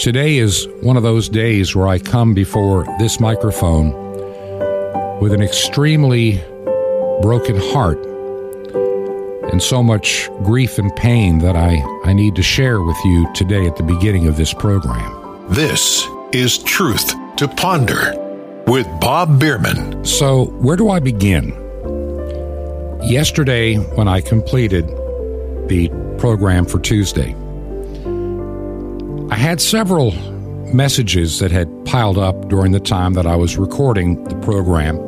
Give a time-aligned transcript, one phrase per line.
[0.00, 3.92] Today is one of those days where I come before this microphone
[5.20, 6.42] with an extremely
[7.20, 7.98] broken heart
[9.52, 13.66] and so much grief and pain that I, I need to share with you today
[13.66, 15.46] at the beginning of this program.
[15.50, 18.14] This is Truth to Ponder
[18.68, 20.02] with Bob Bierman.
[20.06, 21.50] So, where do I begin?
[23.02, 24.88] Yesterday, when I completed
[25.68, 27.36] the program for Tuesday,
[29.40, 30.12] had several
[30.74, 34.98] messages that had piled up during the time that I was recording the program,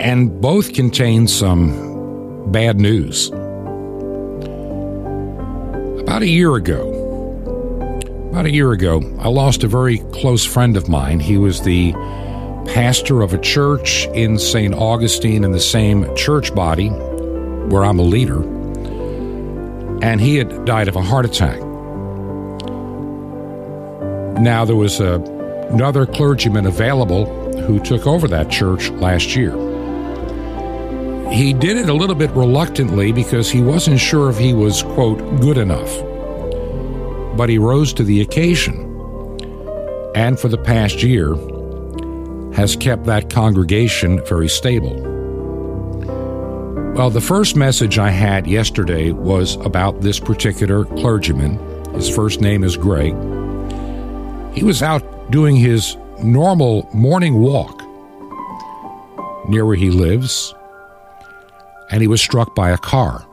[0.00, 3.28] and both contained some bad news.
[6.00, 6.90] About a year ago,
[8.30, 11.20] about a year ago, I lost a very close friend of mine.
[11.20, 11.92] He was the
[12.66, 14.74] pastor of a church in St.
[14.74, 18.42] Augustine in the same church body where I'm a leader,
[20.02, 21.65] and he had died of a heart attack.
[24.38, 25.14] Now, there was a,
[25.70, 27.24] another clergyman available
[27.62, 29.52] who took over that church last year.
[31.32, 35.18] He did it a little bit reluctantly because he wasn't sure if he was, quote,
[35.40, 35.90] good enough.
[37.36, 38.86] But he rose to the occasion
[40.14, 41.34] and for the past year
[42.54, 44.94] has kept that congregation very stable.
[46.94, 51.58] Well, the first message I had yesterday was about this particular clergyman.
[51.94, 53.14] His first name is Greg.
[54.56, 57.82] He was out doing his normal morning walk
[59.46, 60.54] near where he lives,
[61.90, 63.26] and he was struck by a car.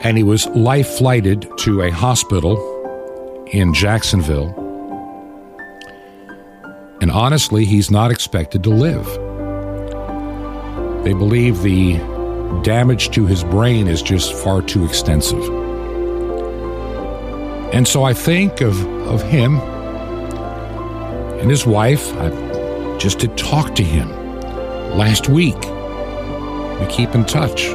[0.00, 2.56] And he was life flighted to a hospital
[3.48, 4.48] in Jacksonville.
[7.02, 9.04] And honestly, he's not expected to live.
[11.04, 11.98] They believe the
[12.62, 15.59] damage to his brain is just far too extensive.
[17.72, 19.60] And so I think of, of him
[21.40, 22.12] and his wife.
[22.14, 22.30] I
[22.98, 24.10] just to talk to him
[24.96, 25.58] last week.
[26.80, 27.66] We keep in touch.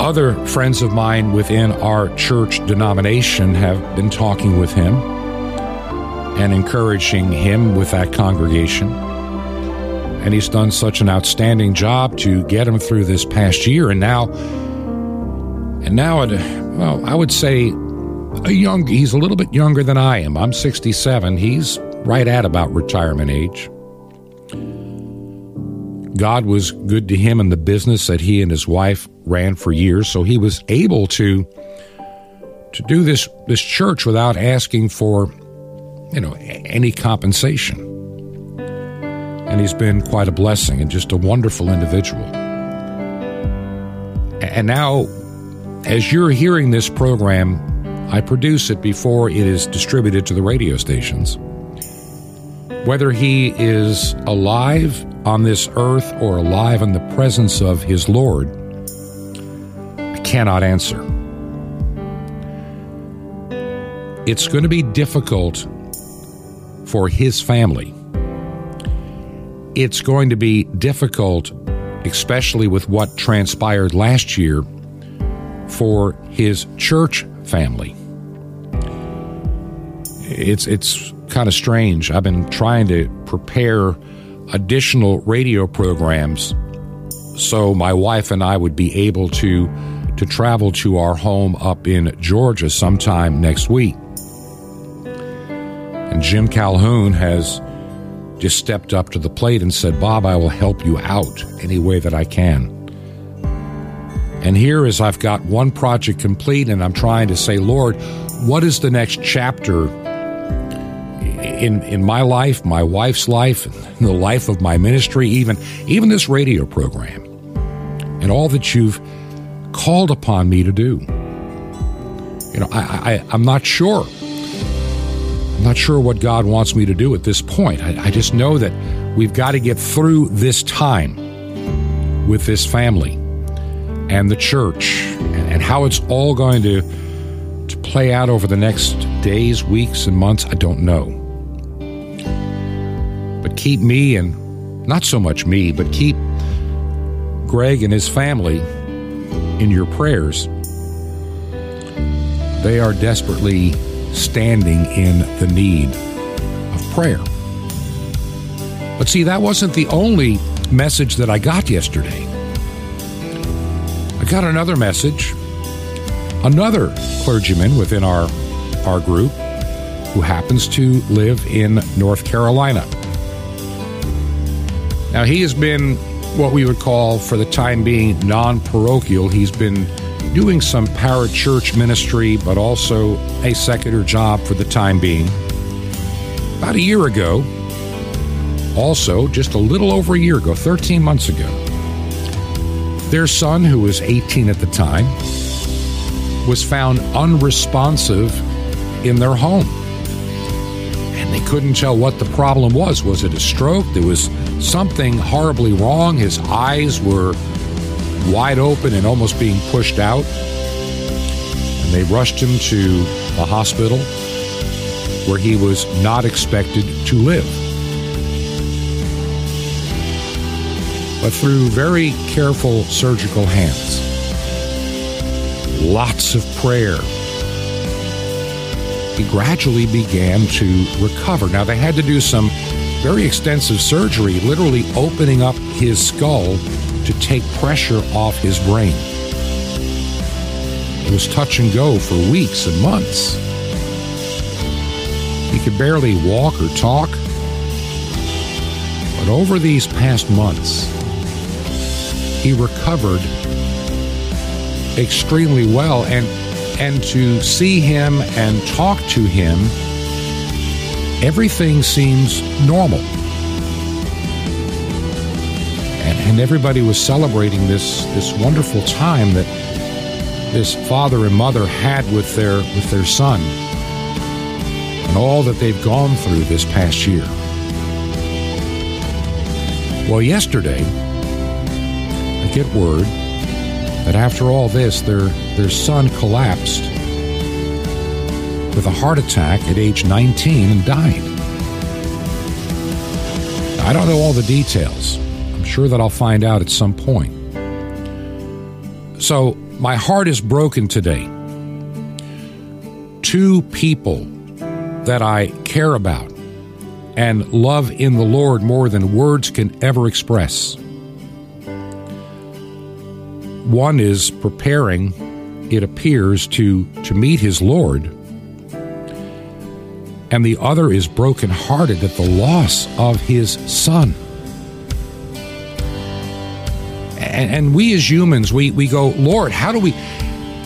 [0.00, 4.94] Other friends of mine within our church denomination have been talking with him
[6.38, 8.90] and encouraging him with that congregation.
[10.22, 13.90] And he's done such an outstanding job to get him through this past year.
[13.90, 14.30] And now,
[15.82, 17.70] and now, well, I would say
[18.44, 20.36] a young he's a little bit younger than I am.
[20.36, 21.36] I'm 67.
[21.36, 23.68] He's right at about retirement age.
[26.16, 29.72] God was good to him in the business that he and his wife ran for
[29.72, 31.44] years, so he was able to
[32.72, 35.32] to do this this church without asking for
[36.12, 37.86] you know any compensation.
[39.48, 42.24] And he's been quite a blessing and just a wonderful individual.
[44.40, 45.08] And now
[45.84, 47.69] as you're hearing this program
[48.12, 51.38] I produce it before it is distributed to the radio stations.
[52.84, 58.48] Whether he is alive on this earth or alive in the presence of his Lord,
[59.96, 61.00] I cannot answer.
[64.26, 65.68] It's going to be difficult
[66.86, 67.94] for his family.
[69.76, 71.52] It's going to be difficult,
[72.04, 74.64] especially with what transpired last year,
[75.68, 77.94] for his church family
[80.40, 82.10] it's it's kind of strange.
[82.10, 83.94] I've been trying to prepare
[84.52, 86.54] additional radio programs
[87.40, 89.68] so my wife and I would be able to
[90.16, 93.94] to travel to our home up in Georgia sometime next week.
[95.06, 97.62] And Jim Calhoun has
[98.38, 101.78] just stepped up to the plate and said, "Bob, I will help you out any
[101.78, 102.76] way that I can."
[104.42, 107.96] And here is I've got one project complete and I'm trying to say, "Lord,
[108.42, 109.88] what is the next chapter
[111.42, 115.56] in in my life, my wife's life, and the life of my ministry, even
[115.86, 117.24] even this radio program,
[118.20, 119.00] and all that you've
[119.72, 120.98] called upon me to do.
[122.52, 124.04] You know, I, I I'm not sure.
[124.04, 127.82] I'm not sure what God wants me to do at this point.
[127.82, 128.72] I, I just know that
[129.16, 131.16] we've got to get through this time
[132.26, 133.14] with this family
[134.08, 136.82] and the church and, and how it's all going to
[137.68, 140.44] to play out over the next days, weeks, and months.
[140.46, 141.29] I don't know
[143.70, 146.16] keep me and not so much me, but keep
[147.46, 148.58] Greg and his family
[149.62, 150.48] in your prayers.
[152.64, 153.74] They are desperately
[154.12, 155.88] standing in the need
[156.74, 157.18] of prayer.
[158.98, 160.40] But see, that wasn't the only
[160.72, 162.26] message that I got yesterday.
[164.18, 165.32] I got another message
[166.42, 168.28] another clergyman within our,
[168.84, 169.30] our group
[170.12, 172.84] who happens to live in North Carolina.
[175.12, 175.96] Now, he has been
[176.36, 179.28] what we would call, for the time being, non parochial.
[179.28, 179.86] He's been
[180.34, 185.28] doing some parachurch ministry, but also a secular job for the time being.
[186.58, 187.44] About a year ago,
[188.76, 191.48] also just a little over a year ago, 13 months ago,
[193.10, 195.06] their son, who was 18 at the time,
[196.46, 198.32] was found unresponsive
[199.04, 199.66] in their home.
[201.16, 203.02] And they couldn't tell what the problem was.
[203.02, 203.84] Was it a stroke?
[203.94, 204.28] There was
[204.60, 206.16] something horribly wrong.
[206.16, 207.32] His eyes were
[208.26, 210.24] wide open and almost being pushed out.
[210.24, 213.00] And they rushed him to
[213.40, 213.98] a hospital
[215.28, 217.44] where he was not expected to live.
[221.22, 224.00] But through very careful surgical hands,
[225.82, 226.96] lots of prayer,
[229.16, 231.48] he gradually began to recover.
[231.48, 232.48] Now, they had to do some
[233.02, 236.58] very extensive surgery, literally opening up his skull
[237.04, 238.92] to take pressure off his brain.
[241.06, 243.36] It was touch and go for weeks and months.
[245.50, 247.08] He could barely walk or talk.
[249.18, 250.84] But over these past months,
[252.42, 253.22] he recovered
[254.98, 256.26] extremely well and
[256.78, 259.58] and to see him and talk to him
[261.22, 263.00] everything seems normal.
[266.00, 269.46] And, and everybody was celebrating this, this wonderful time that
[270.52, 276.16] this father and mother had with their, with their son and all that they've gone
[276.16, 277.24] through this past year.
[280.10, 283.04] Well, yesterday, I get word
[284.06, 286.82] that after all this, their, their son collapsed
[288.80, 291.20] with a heart attack at age 19 and died.
[293.80, 295.18] I don't know all the details.
[295.18, 297.30] I'm sure that I'll find out at some point.
[299.22, 301.26] So, my heart is broken today.
[303.20, 304.24] Two people
[305.04, 306.32] that I care about
[307.18, 310.74] and love in the Lord more than words can ever express.
[313.66, 315.12] One is preparing,
[315.70, 318.16] it appears, to, to meet his Lord
[320.30, 324.14] and the other is brokenhearted at the loss of his son.
[327.18, 329.90] And, and, we as humans, we, we go, Lord, how do we,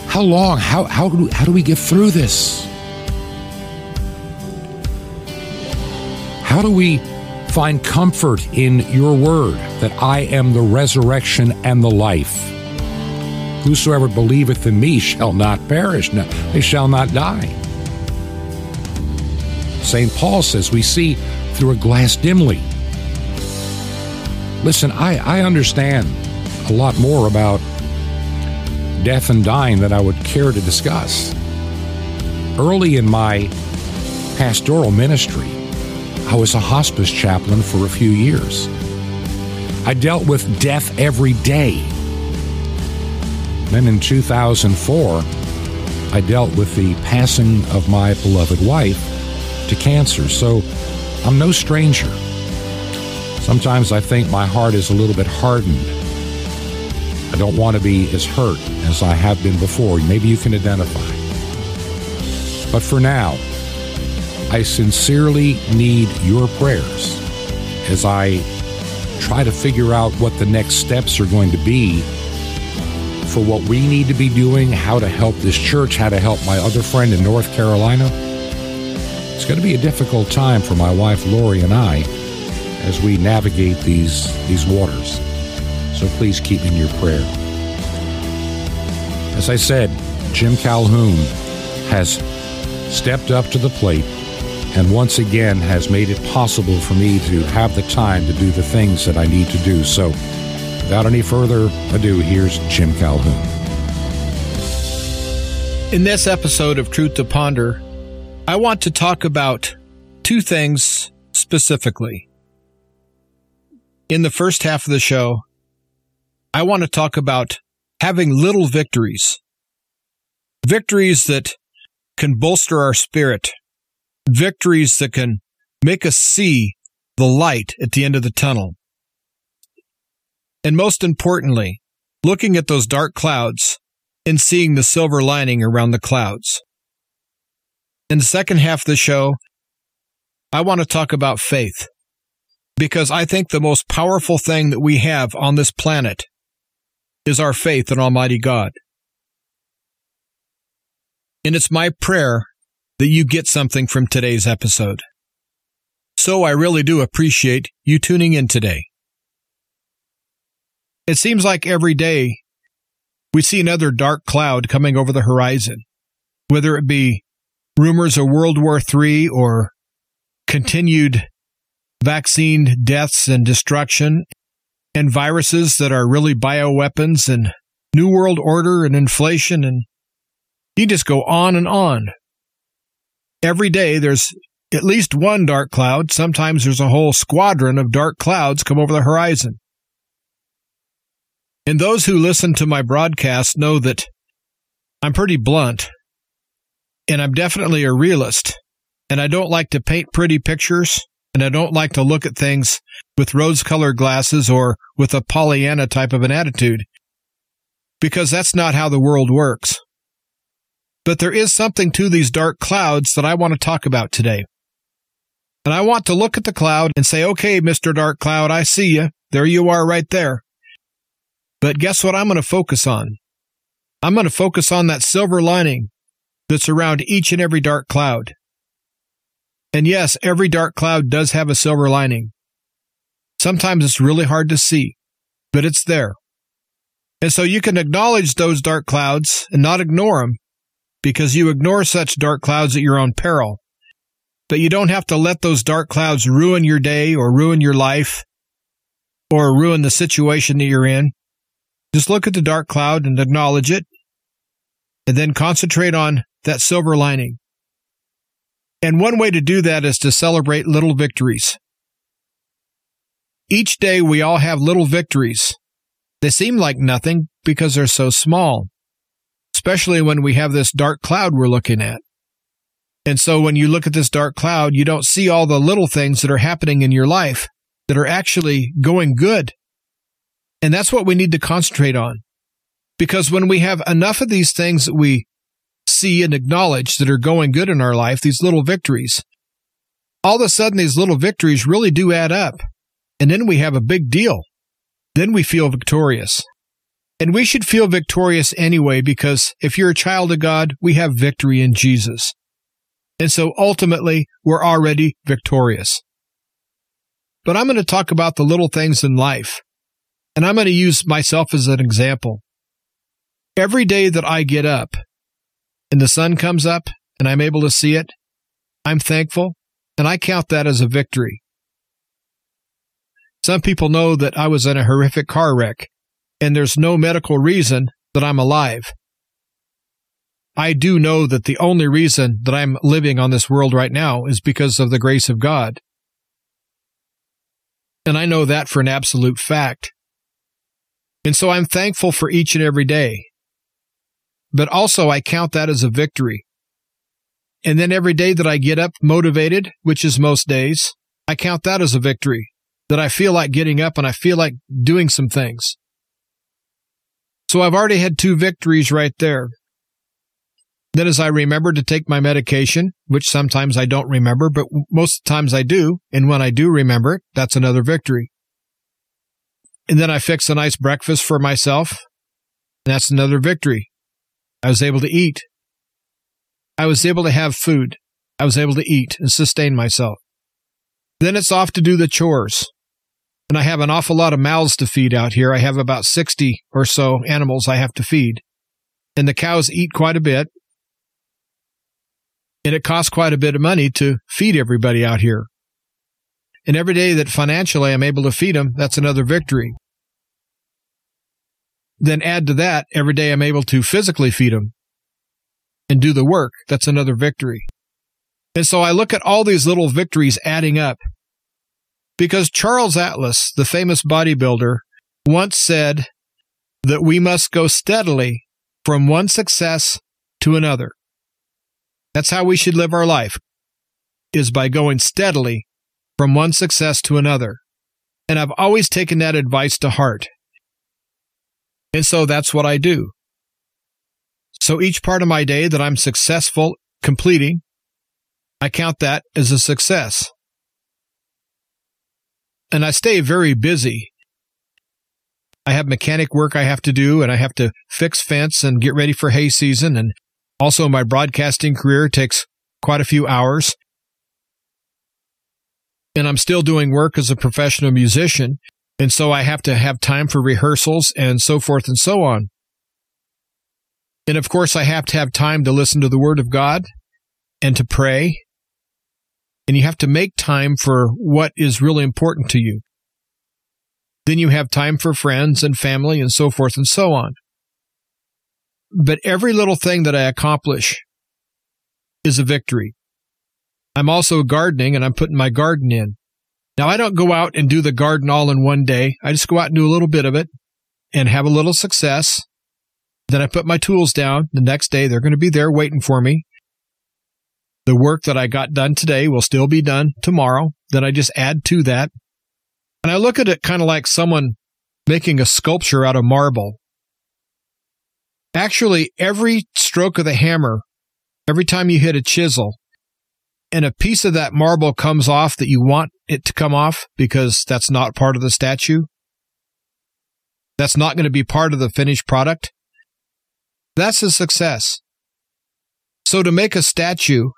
[0.07, 2.65] how long, how, how, do, how do we get through this?
[6.43, 6.97] How do we
[7.49, 12.41] find comfort in your word that I am the resurrection and the life?
[13.63, 16.23] Whosoever believeth in me shall not perish, no,
[16.53, 17.64] they shall not die.
[19.85, 20.11] St.
[20.15, 21.13] Paul says we see
[21.53, 22.59] through a glass dimly.
[24.63, 26.07] Listen, I, I understand
[26.69, 27.59] a lot more about
[29.03, 31.35] death and dying than I would care to discuss.
[32.57, 33.47] Early in my
[34.37, 35.47] pastoral ministry,
[36.29, 38.67] I was a hospice chaplain for a few years.
[39.85, 41.83] I dealt with death every day.
[43.65, 45.21] Then in 2004,
[46.11, 49.14] I dealt with the passing of my beloved wife
[49.69, 50.61] to cancer, so
[51.25, 52.09] I'm no stranger.
[53.41, 55.79] Sometimes I think my heart is a little bit hardened.
[57.33, 59.97] I don't want to be as hurt as I have been before.
[59.99, 61.05] Maybe you can identify.
[62.71, 63.37] But for now,
[64.51, 67.19] I sincerely need your prayers
[67.89, 68.41] as I
[69.19, 72.01] try to figure out what the next steps are going to be
[73.27, 76.39] for what we need to be doing, how to help this church, how to help
[76.45, 78.09] my other friend in North Carolina.
[79.45, 81.97] It's going to be a difficult time for my wife Lori and I
[82.81, 85.19] as we navigate these these waters.
[85.95, 87.21] So please keep in your prayer.
[89.37, 89.91] As I said,
[90.33, 91.13] Jim Calhoun
[91.91, 92.13] has
[92.91, 94.03] stepped up to the plate
[94.75, 98.49] and once again has made it possible for me to have the time to do
[98.49, 99.83] the things that I need to do.
[99.83, 103.45] So, without any further ado, here's Jim Calhoun.
[105.93, 107.79] In this episode of Truth to Ponder,
[108.47, 109.75] I want to talk about
[110.21, 112.29] two things specifically.
[114.07, 115.39] In the first half of the show,
[116.53, 117.57] I want to talk about
[118.01, 119.39] having little victories,
[120.63, 121.55] victories that
[122.17, 123.49] can bolster our spirit,
[124.29, 125.39] victories that can
[125.83, 126.75] make us see
[127.17, 128.75] the light at the end of the tunnel.
[130.63, 131.81] And most importantly,
[132.23, 133.79] looking at those dark clouds
[134.23, 136.61] and seeing the silver lining around the clouds.
[138.07, 139.33] In the second half of the show,
[140.53, 141.87] I want to talk about faith
[142.77, 146.23] because I think the most powerful thing that we have on this planet
[147.25, 148.71] is our faith in Almighty God.
[151.43, 152.45] And it's my prayer
[152.99, 155.01] that you get something from today's episode.
[156.15, 158.85] So I really do appreciate you tuning in today.
[161.07, 162.37] It seems like every day
[163.33, 165.77] we see another dark cloud coming over the horizon,
[166.47, 167.24] whether it be
[167.77, 169.71] rumors of World War III or
[170.47, 171.27] continued
[172.03, 174.25] vaccine deaths and destruction
[174.93, 177.51] and viruses that are really bioweapons and
[177.93, 179.83] New World Order and inflation and
[180.75, 182.07] you just go on and on.
[183.41, 184.27] Every day there's
[184.73, 186.11] at least one dark cloud.
[186.11, 189.59] Sometimes there's a whole squadron of dark clouds come over the horizon.
[191.65, 194.05] And those who listen to my broadcast know that
[195.01, 195.89] I'm pretty blunt
[197.07, 198.59] and I'm definitely a realist
[199.09, 200.99] and I don't like to paint pretty pictures
[201.33, 202.79] and I don't like to look at things
[203.17, 206.83] with rose colored glasses or with a Pollyanna type of an attitude
[207.99, 209.79] because that's not how the world works.
[211.03, 214.43] But there is something to these dark clouds that I want to talk about today.
[215.63, 217.93] And I want to look at the cloud and say, okay, Mr.
[217.93, 219.09] Dark Cloud, I see you.
[219.31, 220.43] There you are right there.
[221.59, 223.17] But guess what I'm going to focus on?
[224.03, 225.89] I'm going to focus on that silver lining
[226.49, 228.33] that's surround each and every dark cloud.
[229.73, 232.31] And yes, every dark cloud does have a silver lining.
[233.39, 234.95] Sometimes it's really hard to see,
[235.51, 236.13] but it's there.
[237.21, 240.35] And so you can acknowledge those dark clouds and not ignore them
[241.01, 243.59] because you ignore such dark clouds at your own peril.
[244.47, 247.73] But you don't have to let those dark clouds ruin your day or ruin your
[247.73, 248.23] life
[249.31, 251.11] or ruin the situation that you're in.
[251.93, 253.85] Just look at the dark cloud and acknowledge it,
[255.07, 257.37] and then concentrate on that silver lining.
[258.81, 261.57] And one way to do that is to celebrate little victories.
[263.49, 265.55] Each day we all have little victories.
[266.21, 268.67] They seem like nothing because they're so small,
[269.55, 272.01] especially when we have this dark cloud we're looking at.
[273.05, 275.87] And so when you look at this dark cloud, you don't see all the little
[275.87, 277.47] things that are happening in your life
[277.87, 279.51] that are actually going good.
[280.61, 282.21] And that's what we need to concentrate on.
[282.97, 285.27] Because when we have enough of these things that we
[285.87, 289.23] see and acknowledge that are going good in our life, these little victories,
[290.23, 292.55] all of a sudden these little victories really do add up.
[293.19, 294.41] And then we have a big deal.
[295.13, 296.43] Then we feel victorious.
[297.19, 301.13] And we should feel victorious anyway, because if you're a child of God, we have
[301.15, 302.33] victory in Jesus.
[303.19, 306.01] And so ultimately, we're already victorious.
[307.45, 309.61] But I'm going to talk about the little things in life.
[310.35, 312.41] And I'm going to use myself as an example.
[313.55, 314.97] Every day that I get up
[315.91, 316.89] and the sun comes up
[317.19, 318.07] and I'm able to see it,
[318.83, 319.55] I'm thankful
[319.97, 321.41] and I count that as a victory.
[323.43, 325.87] Some people know that I was in a horrific car wreck
[326.41, 328.91] and there's no medical reason that I'm alive.
[330.57, 334.25] I do know that the only reason that I'm living on this world right now
[334.25, 335.79] is because of the grace of God.
[338.05, 339.91] And I know that for an absolute fact.
[341.25, 343.25] And so I'm thankful for each and every day.
[344.55, 346.45] But also I count that as a victory.
[347.65, 350.93] And then every day that I get up motivated, which is most days,
[351.27, 352.47] I count that as a victory.
[352.87, 355.75] That I feel like getting up and I feel like doing some things.
[357.49, 359.49] So I've already had two victories right there.
[360.93, 365.25] Then, as I remember to take my medication, which sometimes I don't remember, but most
[365.25, 368.31] times I do, and when I do remember it, that's another victory.
[369.89, 371.97] And then I fix a nice breakfast for myself,
[372.85, 373.89] and that's another victory.
[374.65, 375.43] I was able to eat.
[376.75, 377.97] I was able to have food.
[378.39, 380.17] I was able to eat and sustain myself.
[381.19, 382.65] Then it's off to do the chores.
[383.47, 385.53] And I have an awful lot of mouths to feed out here.
[385.53, 388.41] I have about 60 or so animals I have to feed.
[389.15, 390.47] And the cows eat quite a bit
[392.63, 395.45] and it costs quite a bit of money to feed everybody out here.
[396.65, 399.75] And every day that financially I'm able to feed them, that's another victory.
[401.99, 404.73] Then add to that, every day I'm able to physically feed them
[405.89, 406.51] and do the work.
[406.67, 407.65] That's another victory.
[408.53, 410.97] And so I look at all these little victories adding up
[412.17, 414.77] because Charles Atlas, the famous bodybuilder,
[415.27, 416.05] once said
[416.83, 418.43] that we must go steadily
[418.83, 419.99] from one success
[420.41, 420.91] to another.
[422.13, 423.37] That's how we should live our life,
[424.31, 425.65] is by going steadily
[426.17, 427.57] from one success to another.
[428.29, 430.27] And I've always taken that advice to heart.
[431.95, 433.11] And so that's what I do.
[434.59, 437.61] So each part of my day that I'm successful completing,
[438.59, 440.29] I count that as a success.
[442.69, 444.11] And I stay very busy.
[445.65, 448.81] I have mechanic work I have to do, and I have to fix fence and
[448.81, 449.95] get ready for hay season.
[449.95, 450.11] And
[450.59, 452.45] also, my broadcasting career takes
[452.81, 453.73] quite a few hours.
[456.13, 458.57] And I'm still doing work as a professional musician.
[458.97, 462.49] And so I have to have time for rehearsals and so forth and so on.
[464.27, 466.85] And of course, I have to have time to listen to the Word of God
[467.61, 468.39] and to pray.
[469.67, 472.81] And you have to make time for what is really important to you.
[474.25, 477.33] Then you have time for friends and family and so forth and so on.
[478.91, 481.03] But every little thing that I accomplish
[482.23, 482.95] is a victory.
[483.95, 486.15] I'm also gardening and I'm putting my garden in.
[486.77, 489.15] Now, I don't go out and do the garden all in one day.
[489.23, 490.49] I just go out and do a little bit of it
[491.13, 492.41] and have a little success.
[493.29, 494.49] Then I put my tools down.
[494.51, 496.43] The next day, they're going to be there waiting for me.
[497.85, 500.71] The work that I got done today will still be done tomorrow.
[500.89, 502.11] Then I just add to that.
[503.03, 504.55] And I look at it kind of like someone
[505.07, 506.79] making a sculpture out of marble.
[508.53, 510.81] Actually, every stroke of the hammer,
[511.47, 512.75] every time you hit a chisel,
[513.71, 517.05] and a piece of that marble comes off that you want it to come off
[517.17, 519.03] because that's not part of the statue,
[520.77, 522.71] that's not going to be part of the finished product,
[523.95, 524.99] that's a success.
[526.25, 527.49] So to make a statue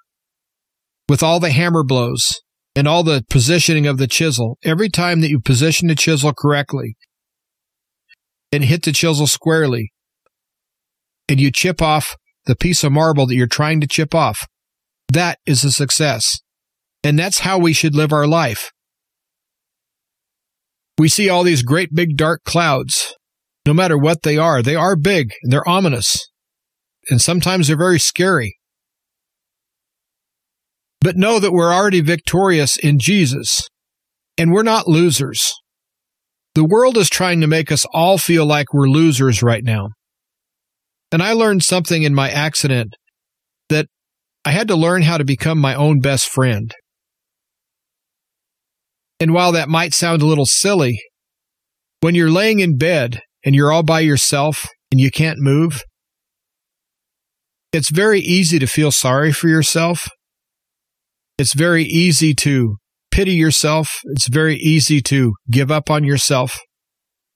[1.07, 2.41] with all the hammer blows
[2.75, 6.95] and all the positioning of the chisel, every time that you position the chisel correctly
[8.51, 9.91] and hit the chisel squarely,
[11.29, 14.47] and you chip off the piece of marble that you're trying to chip off,
[15.11, 16.39] that is a success.
[17.03, 18.71] And that's how we should live our life.
[20.97, 23.15] We see all these great big dark clouds.
[23.65, 26.17] No matter what they are, they are big and they're ominous.
[27.09, 28.57] And sometimes they're very scary
[31.01, 33.67] but know that we're already victorious in Jesus
[34.37, 35.53] and we're not losers.
[36.55, 39.89] The world is trying to make us all feel like we're losers right now.
[41.11, 42.95] And I learned something in my accident
[43.69, 43.87] that
[44.43, 46.73] I had to learn how to become my own best friend.
[49.19, 51.01] And while that might sound a little silly,
[52.01, 55.83] when you're laying in bed and you're all by yourself and you can't move,
[57.73, 60.07] it's very easy to feel sorry for yourself
[61.37, 62.77] it's very easy to
[63.11, 63.99] pity yourself.
[64.05, 66.59] It's very easy to give up on yourself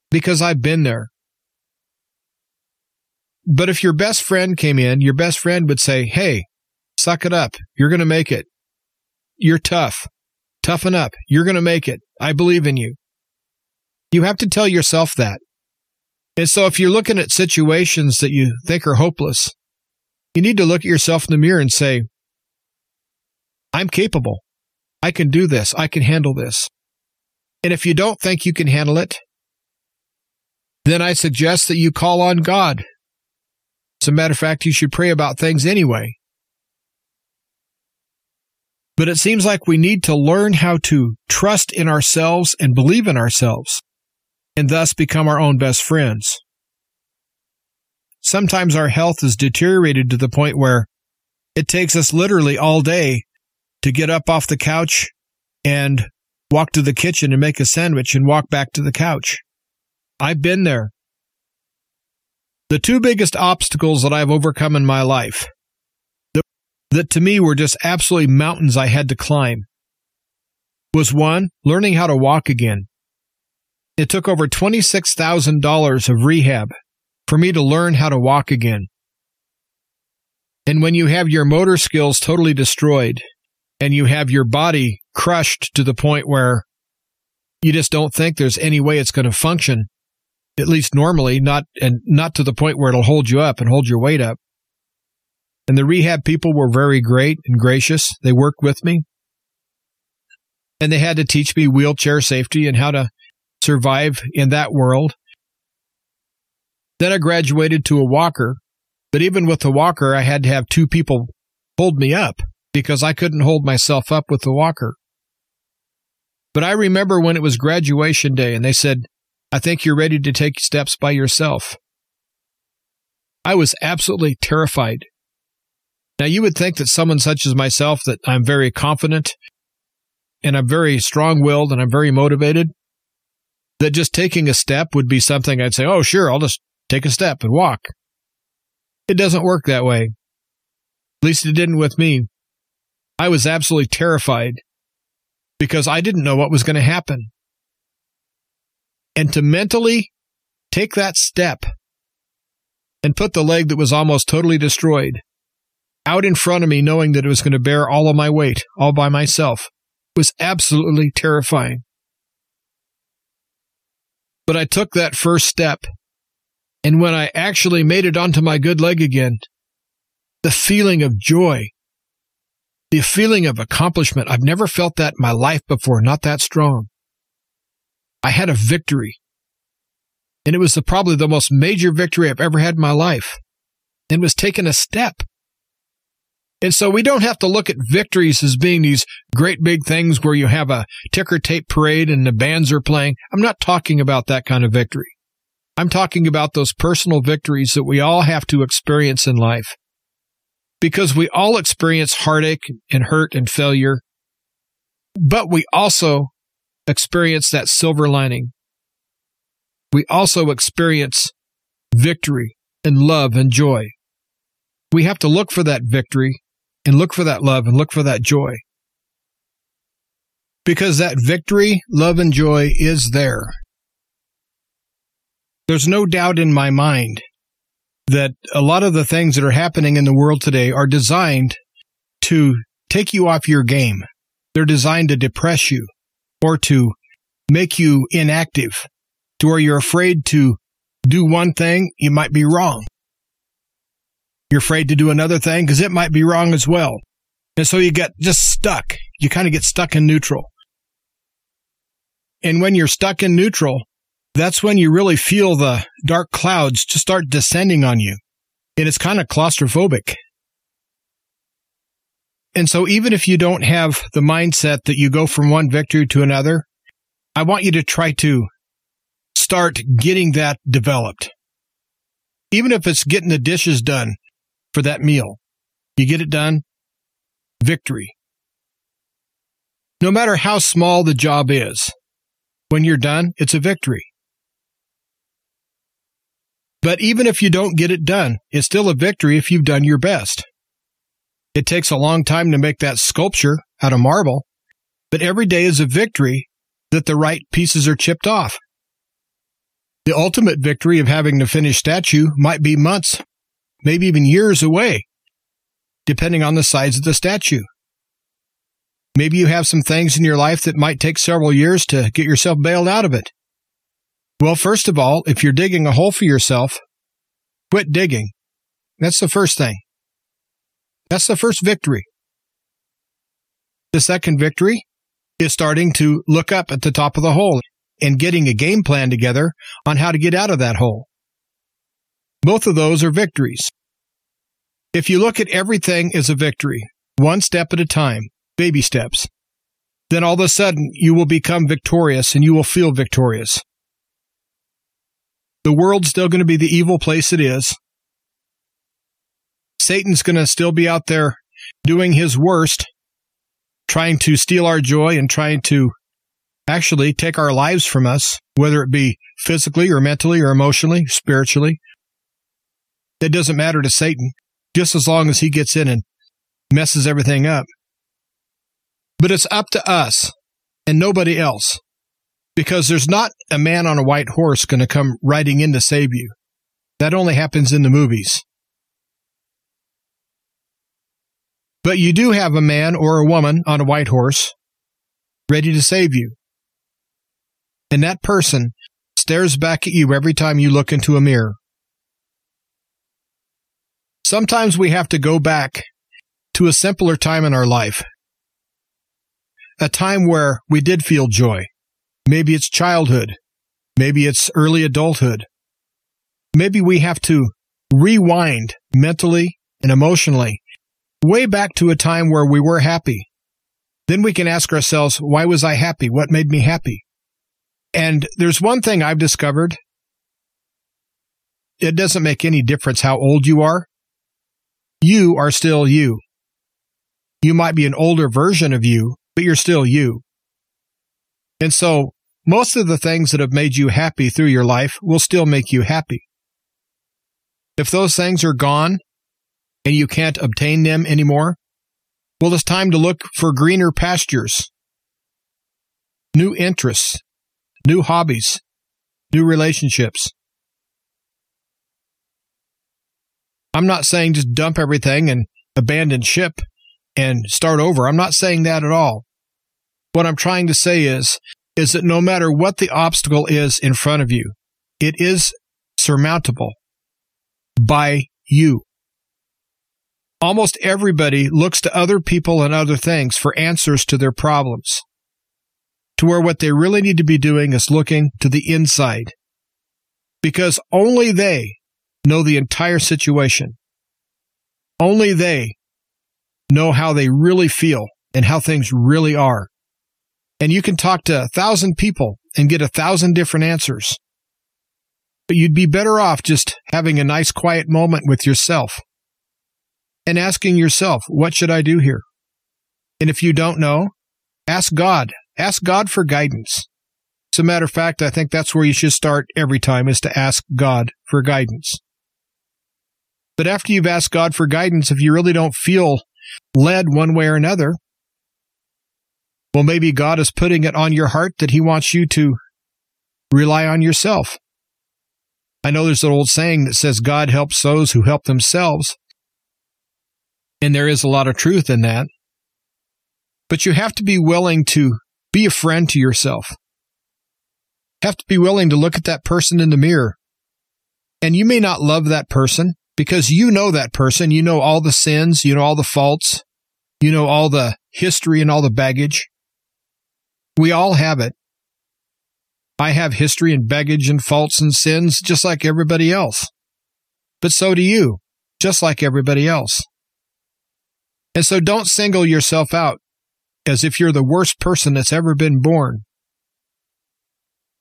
[0.10, 1.10] because I've been there.
[3.46, 6.46] But if your best friend came in, your best friend would say, Hey,
[6.98, 7.56] suck it up.
[7.78, 8.48] You're going to make it.
[9.38, 10.08] You're tough.
[10.64, 11.14] Toughen up.
[11.28, 12.02] You're going to make it.
[12.20, 12.96] I believe in you.
[14.12, 15.40] You have to tell yourself that.
[16.38, 19.54] And so if you're looking at situations that you think are hopeless,
[20.34, 22.04] you need to look at yourself in the mirror and say,
[23.74, 24.40] I'm capable.
[25.02, 25.74] I can do this.
[25.76, 26.68] I can handle this.
[27.64, 29.20] And if you don't think you can handle it,
[30.86, 32.84] then I suggest that you call on God.
[34.02, 36.16] As a matter of fact, you should pray about things anyway.
[38.98, 43.08] But it seems like we need to learn how to trust in ourselves and believe
[43.08, 43.82] in ourselves,
[44.56, 46.38] and thus become our own best friends.
[48.22, 50.86] Sometimes our health is deteriorated to the point where
[51.56, 53.24] it takes us literally all day
[53.82, 55.10] to get up off the couch
[55.66, 56.08] and
[56.52, 59.40] walk to the kitchen and make a sandwich and walk back to the couch.
[60.20, 60.92] I've been there.
[62.70, 65.48] The two biggest obstacles that I've overcome in my life
[66.92, 69.64] that, to me were just absolutely mountains I had to climb
[70.94, 72.88] was one, learning how to walk again.
[73.98, 76.70] It took over $26,000 of rehab
[77.28, 78.88] for me to learn how to walk again.
[80.66, 83.22] And when you have your motor skills totally destroyed
[83.80, 86.64] and you have your body crushed to the point where
[87.62, 89.86] you just don't think there's any way it's going to function,
[90.60, 93.70] at least normally, not and not to the point where it'll hold you up and
[93.70, 94.38] hold your weight up.
[95.72, 98.14] And the rehab people were very great and gracious.
[98.24, 99.04] They worked with me.
[100.82, 103.10] And they had to teach me wheelchair safety and how to
[103.64, 105.16] survive in that world.
[107.00, 108.58] Then I graduated to a walker,
[109.14, 111.30] but even with the walker, I had to have two people
[111.78, 112.42] hold me up
[112.74, 114.96] because I couldn't hold myself up with the walker.
[116.54, 119.06] But I remember when it was graduation day and they said,
[119.54, 121.78] I think you're ready to take steps by yourself.
[123.46, 125.06] I was absolutely terrified.
[126.20, 129.36] Now you would think that someone such as myself, that I'm very confident
[130.44, 132.70] and I'm very strong willed and I'm very motivated,
[133.80, 137.06] that just taking a step would be something I'd say, oh, sure, I'll just take
[137.06, 137.82] a step and walk.
[139.08, 140.12] It doesn't work that way.
[141.22, 142.28] At least it didn't with me.
[143.18, 144.56] I was absolutely terrified
[145.60, 147.32] because I didn't know what was going to happen.
[149.16, 150.12] And to mentally
[150.72, 151.66] take that step
[153.04, 155.22] and put the leg that was almost totally destroyed
[156.06, 158.30] out in front of me, knowing that it was going to bear all of my
[158.30, 159.70] weight all by myself,
[160.16, 161.84] was absolutely terrifying.
[164.48, 165.86] But I took that first step.
[166.84, 169.38] And when I actually made it onto my good leg again,
[170.42, 171.68] the feeling of joy,
[172.90, 176.88] the feeling of accomplishment, I've never felt that in my life before, not that strong.
[178.24, 179.18] I had a victory.
[180.46, 183.38] And it was the, probably the most major victory I've ever had in my life.
[184.10, 185.24] And was taking a step.
[186.62, 189.04] And so we don't have to look at victories as being these
[189.36, 193.16] great big things where you have a ticker tape parade and the bands are playing.
[193.34, 195.16] I'm not talking about that kind of victory.
[195.76, 199.76] I'm talking about those personal victories that we all have to experience in life.
[200.80, 204.00] Because we all experience heartache and hurt and failure,
[205.20, 206.28] but we also
[206.88, 208.52] experience that silver lining.
[209.94, 211.32] We also experience
[211.96, 213.90] victory and love and joy.
[214.92, 216.41] We have to look for that victory
[216.86, 218.56] and look for that love and look for that joy.
[220.64, 223.46] Because that victory, love, and joy is there.
[225.68, 227.22] There's no doubt in my mind
[228.08, 231.56] that a lot of the things that are happening in the world today are designed
[232.22, 232.56] to
[232.90, 234.02] take you off your game.
[234.54, 235.88] They're designed to depress you
[236.44, 236.92] or to
[237.50, 238.86] make you inactive
[239.40, 240.58] to where you're afraid to
[241.08, 242.86] do one thing, you might be wrong.
[244.52, 246.98] You're afraid to do another thing because it might be wrong as well.
[247.56, 248.98] And so you get just stuck.
[249.20, 250.44] You kind of get stuck in neutral.
[252.44, 253.84] And when you're stuck in neutral,
[254.34, 258.18] that's when you really feel the dark clouds just start descending on you.
[258.76, 260.16] And it's kind of claustrophobic.
[262.54, 266.06] And so even if you don't have the mindset that you go from one victory
[266.08, 266.66] to another,
[267.36, 268.48] I want you to try to
[269.36, 271.30] start getting that developed.
[272.52, 274.16] Even if it's getting the dishes done
[274.74, 275.38] for that meal.
[275.98, 276.62] You get it done,
[277.64, 278.16] victory.
[280.02, 281.92] No matter how small the job is,
[282.70, 284.06] when you're done, it's a victory.
[286.82, 289.84] But even if you don't get it done, it's still a victory if you've done
[289.84, 290.44] your best.
[291.54, 294.46] It takes a long time to make that sculpture out of marble,
[295.12, 296.48] but every day is a victory
[296.90, 298.58] that the right pieces are chipped off.
[300.06, 303.22] The ultimate victory of having the finished statue might be months
[303.84, 305.06] maybe even years away,
[306.06, 307.62] depending on the size of the statue.
[309.18, 312.26] Maybe you have some things in your life that might take several years to get
[312.26, 313.32] yourself bailed out of it.
[314.40, 316.80] Well, first of all, if you're digging a hole for yourself,
[317.70, 318.30] quit digging.
[319.00, 319.76] That's the first thing.
[321.10, 322.04] That's the first victory.
[323.92, 324.86] The second victory
[325.38, 327.60] is starting to look up at the top of the hole
[328.02, 329.52] and getting a game plan together
[329.86, 331.08] on how to get out of that hole.
[332.42, 333.70] Both of those are victories.
[334.94, 336.84] If you look at everything as a victory,
[337.18, 338.24] one step at a time,
[338.58, 339.28] baby steps,
[340.10, 343.62] then all of a sudden you will become victorious and you will feel victorious.
[345.64, 347.76] The world's still going to be the evil place it is.
[349.80, 351.36] Satan's going to still be out there
[351.84, 352.88] doing his worst,
[353.88, 355.92] trying to steal our joy and trying to
[356.68, 361.80] actually take our lives from us, whether it be physically or mentally or emotionally, spiritually.
[363.22, 364.32] That doesn't matter to Satan,
[364.76, 366.04] just as long as he gets in and
[366.74, 367.66] messes everything up.
[369.20, 370.32] But it's up to us
[370.88, 371.80] and nobody else
[372.56, 375.80] because there's not a man on a white horse going to come riding in to
[375.80, 376.32] save you.
[376.98, 378.44] That only happens in the movies.
[381.84, 384.54] But you do have a man or a woman on a white horse
[385.50, 386.34] ready to save you.
[387.92, 388.72] And that person
[389.16, 391.54] stares back at you every time you look into a mirror.
[394.26, 395.84] Sometimes we have to go back
[396.54, 398.04] to a simpler time in our life.
[399.80, 401.66] A time where we did feel joy.
[402.28, 403.36] Maybe it's childhood.
[403.98, 405.46] Maybe it's early adulthood.
[406.56, 407.50] Maybe we have to
[407.94, 410.62] rewind mentally and emotionally
[411.24, 413.28] way back to a time where we were happy.
[414.08, 416.10] Then we can ask ourselves, why was I happy?
[416.10, 417.04] What made me happy?
[417.94, 419.76] And there's one thing I've discovered.
[421.80, 423.88] It doesn't make any difference how old you are
[425.02, 426.20] you are still you.
[427.42, 430.22] You might be an older version of you, but you're still you.
[431.60, 432.12] And so
[432.46, 435.72] most of the things that have made you happy through your life will still make
[435.72, 436.22] you happy.
[437.78, 439.00] if those things are gone
[439.86, 441.56] and you can't obtain them anymore,
[442.40, 444.72] well, it's time to look for greener pastures,
[446.36, 447.18] new interests,
[447.88, 448.60] new hobbies,
[449.34, 450.30] new relationships.
[453.74, 456.60] I'm not saying just dump everything and abandon ship
[457.16, 458.08] and start over.
[458.08, 459.26] I'm not saying that at all.
[460.14, 461.40] What I'm trying to say is,
[461.76, 464.54] is that no matter what the obstacle is in front of you,
[465.00, 465.54] it is
[465.98, 466.74] surmountable
[467.80, 468.82] by you.
[470.42, 475.00] Almost everybody looks to other people and other things for answers to their problems,
[476.18, 479.34] to where what they really need to be doing is looking to the inside.
[480.42, 481.76] Because only they
[482.26, 483.78] know the entire situation.
[485.00, 485.76] Only they
[486.72, 489.68] know how they really feel and how things really are.
[490.60, 494.16] And you can talk to a thousand people and get a thousand different answers.
[495.48, 499.00] But you'd be better off just having a nice quiet moment with yourself
[500.26, 502.22] and asking yourself, what should I do here?
[503.20, 504.10] And if you don't know,
[504.68, 505.34] ask God.
[505.58, 506.88] Ask God for guidance.
[507.54, 510.22] As a matter of fact, I think that's where you should start every time is
[510.22, 512.00] to ask God for guidance.
[513.58, 516.22] But after you've asked God for guidance, if you really don't feel
[516.76, 517.94] led one way or another,
[519.74, 522.56] well, maybe God is putting it on your heart that He wants you to
[523.52, 524.58] rely on yourself.
[525.84, 529.16] I know there's an old saying that says God helps those who help themselves.
[530.82, 532.28] And there is a lot of truth in that.
[533.70, 535.18] But you have to be willing to
[535.54, 536.76] be a friend to yourself.
[538.22, 540.36] Have to be willing to look at that person in the mirror.
[541.42, 544.52] And you may not love that person because you know that person.
[544.52, 546.64] You know all the sins, you know all the faults,
[547.22, 549.48] you know all the history and all the baggage.
[550.78, 551.54] We all have it.
[552.98, 556.68] I have history and baggage and faults and sins just like everybody else.
[557.62, 558.38] But so do you,
[558.80, 560.04] just like everybody else.
[561.54, 563.20] And so don't single yourself out
[563.86, 566.22] as if you're the worst person that's ever been born.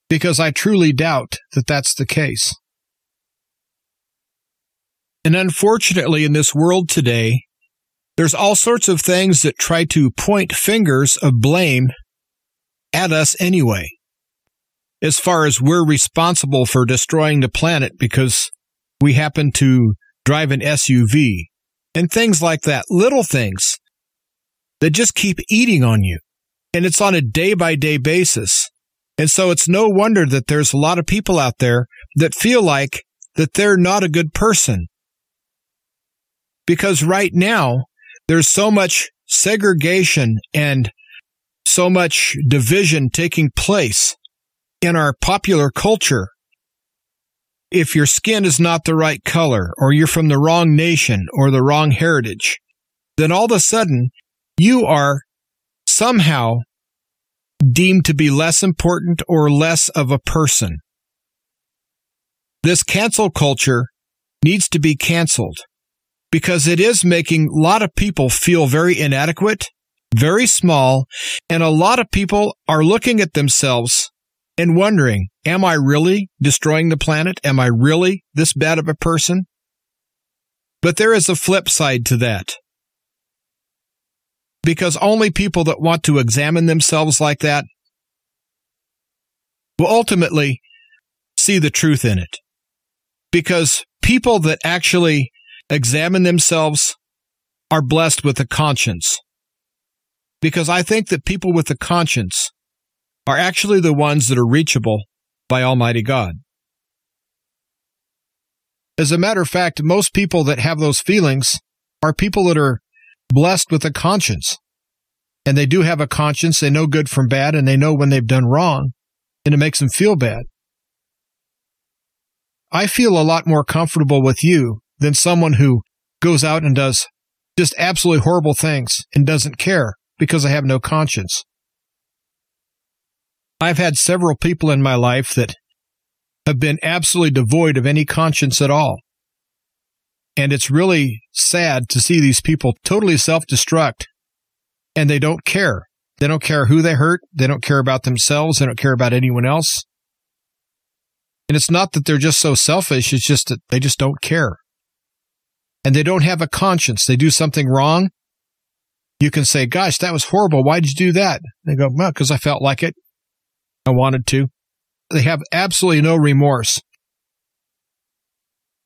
[0.08, 2.54] Because I truly doubt that that's the case.
[5.24, 7.44] And unfortunately, in this world today,
[8.16, 11.88] there's all sorts of things that try to point fingers of blame
[12.92, 13.88] at us anyway.
[15.02, 18.50] As far as we're responsible for destroying the planet because
[19.00, 21.46] we happen to drive an SUV
[21.94, 23.78] and things like that, little things
[24.80, 26.18] that just keep eating on you.
[26.72, 28.70] And it's on a day by day basis.
[29.18, 32.62] And so it's no wonder that there's a lot of people out there that feel
[32.62, 33.02] like
[33.36, 34.88] that they're not a good person.
[36.66, 37.84] Because right now,
[38.28, 40.90] there's so much segregation and
[41.66, 44.16] so much division taking place
[44.80, 46.28] in our popular culture
[47.70, 51.50] if your skin is not the right color or you're from the wrong nation or
[51.50, 52.58] the wrong heritage,
[53.16, 54.10] then all of a sudden
[54.58, 55.22] you are
[55.86, 56.56] somehow
[57.72, 60.78] deemed to be less important or less of a person.
[62.62, 63.86] This cancel culture
[64.44, 65.58] needs to be canceled
[66.30, 69.68] because it is making a lot of people feel very inadequate,
[70.14, 71.06] very small,
[71.48, 74.10] and a lot of people are looking at themselves
[74.56, 77.40] and wondering, am I really destroying the planet?
[77.42, 79.46] Am I really this bad of a person?
[80.82, 82.54] But there is a flip side to that.
[84.62, 87.64] Because only people that want to examine themselves like that
[89.78, 90.60] will ultimately
[91.38, 92.36] see the truth in it.
[93.32, 95.30] Because people that actually
[95.70, 96.96] examine themselves
[97.70, 99.18] are blessed with a conscience.
[100.42, 102.50] Because I think that people with a conscience
[103.26, 105.04] are actually the ones that are reachable
[105.48, 106.34] by Almighty God.
[108.98, 111.58] As a matter of fact, most people that have those feelings
[112.02, 112.80] are people that are
[113.28, 114.56] blessed with a conscience.
[115.46, 116.60] And they do have a conscience.
[116.60, 118.92] They know good from bad and they know when they've done wrong
[119.44, 120.42] and it makes them feel bad.
[122.72, 125.82] I feel a lot more comfortable with you than someone who
[126.20, 127.06] goes out and does
[127.58, 131.44] just absolutely horrible things and doesn't care because they have no conscience.
[133.60, 135.54] I've had several people in my life that
[136.46, 138.98] have been absolutely devoid of any conscience at all.
[140.36, 144.04] And it's really sad to see these people totally self destruct
[144.96, 145.82] and they don't care.
[146.18, 147.20] They don't care who they hurt.
[147.32, 148.58] They don't care about themselves.
[148.58, 149.84] They don't care about anyone else.
[151.48, 153.12] And it's not that they're just so selfish.
[153.12, 154.56] It's just that they just don't care.
[155.84, 157.06] And they don't have a conscience.
[157.06, 158.10] They do something wrong.
[159.18, 160.64] You can say, gosh, that was horrible.
[160.64, 161.40] Why did you do that?
[161.64, 162.94] They go, well, because I felt like it.
[163.86, 164.48] I wanted to.
[165.10, 166.80] They have absolutely no remorse.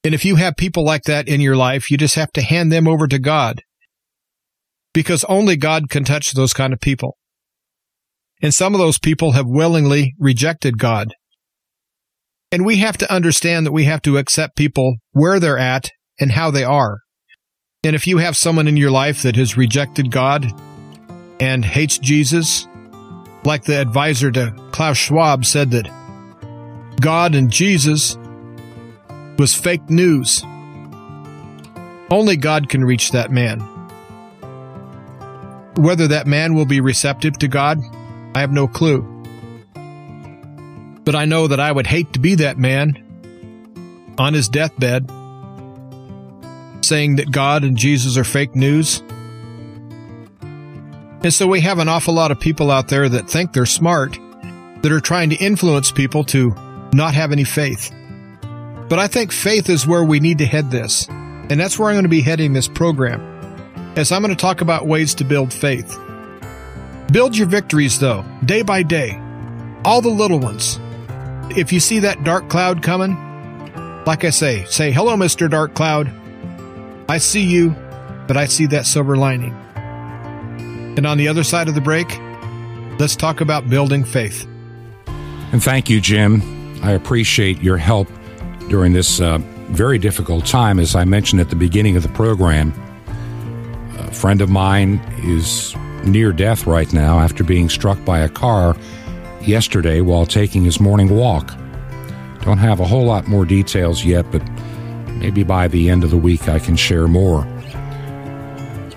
[0.02, 2.70] And if you have people like that in your life, you just have to hand
[2.70, 3.62] them over to God
[4.92, 7.16] because only God can touch those kind of people.
[8.42, 11.14] And some of those people have willingly rejected God.
[12.52, 16.32] And we have to understand that we have to accept people where they're at and
[16.32, 17.00] how they are.
[17.84, 20.46] And if you have someone in your life that has rejected God
[21.40, 22.66] and hates Jesus,
[23.44, 25.90] like the advisor to Klaus Schwab said that
[27.00, 28.16] God and Jesus
[29.38, 30.42] was fake news.
[32.10, 33.60] Only God can reach that man.
[35.76, 37.80] Whether that man will be receptive to God,
[38.34, 39.02] I have no clue.
[41.04, 43.02] But I know that I would hate to be that man
[44.16, 45.10] on his deathbed
[46.84, 49.02] saying that God and Jesus are fake news.
[51.22, 54.18] And so we have an awful lot of people out there that think they're smart,
[54.82, 56.54] that are trying to influence people to
[56.92, 57.90] not have any faith.
[58.88, 61.08] But I think faith is where we need to head this.
[61.08, 63.20] And that's where I'm going to be heading this program.
[63.96, 65.98] As I'm going to talk about ways to build faith.
[67.12, 69.20] Build your victories though, day by day.
[69.84, 70.78] All the little ones.
[71.56, 73.16] If you see that dark cloud coming,
[74.06, 75.48] like I say, say, hello, Mr.
[75.48, 76.10] Dark Cloud.
[77.08, 77.70] I see you,
[78.26, 79.52] but I see that silver lining.
[80.96, 82.18] And on the other side of the break,
[82.98, 84.46] let's talk about building faith.
[85.52, 86.42] And thank you, Jim.
[86.82, 88.08] I appreciate your help
[88.68, 89.38] during this uh,
[89.68, 90.78] very difficult time.
[90.78, 92.72] As I mentioned at the beginning of the program,
[93.98, 98.76] a friend of mine is near death right now after being struck by a car
[99.42, 101.54] yesterday while taking his morning walk.
[102.42, 104.42] Don't have a whole lot more details yet, but
[105.24, 107.46] maybe by the end of the week I can share more.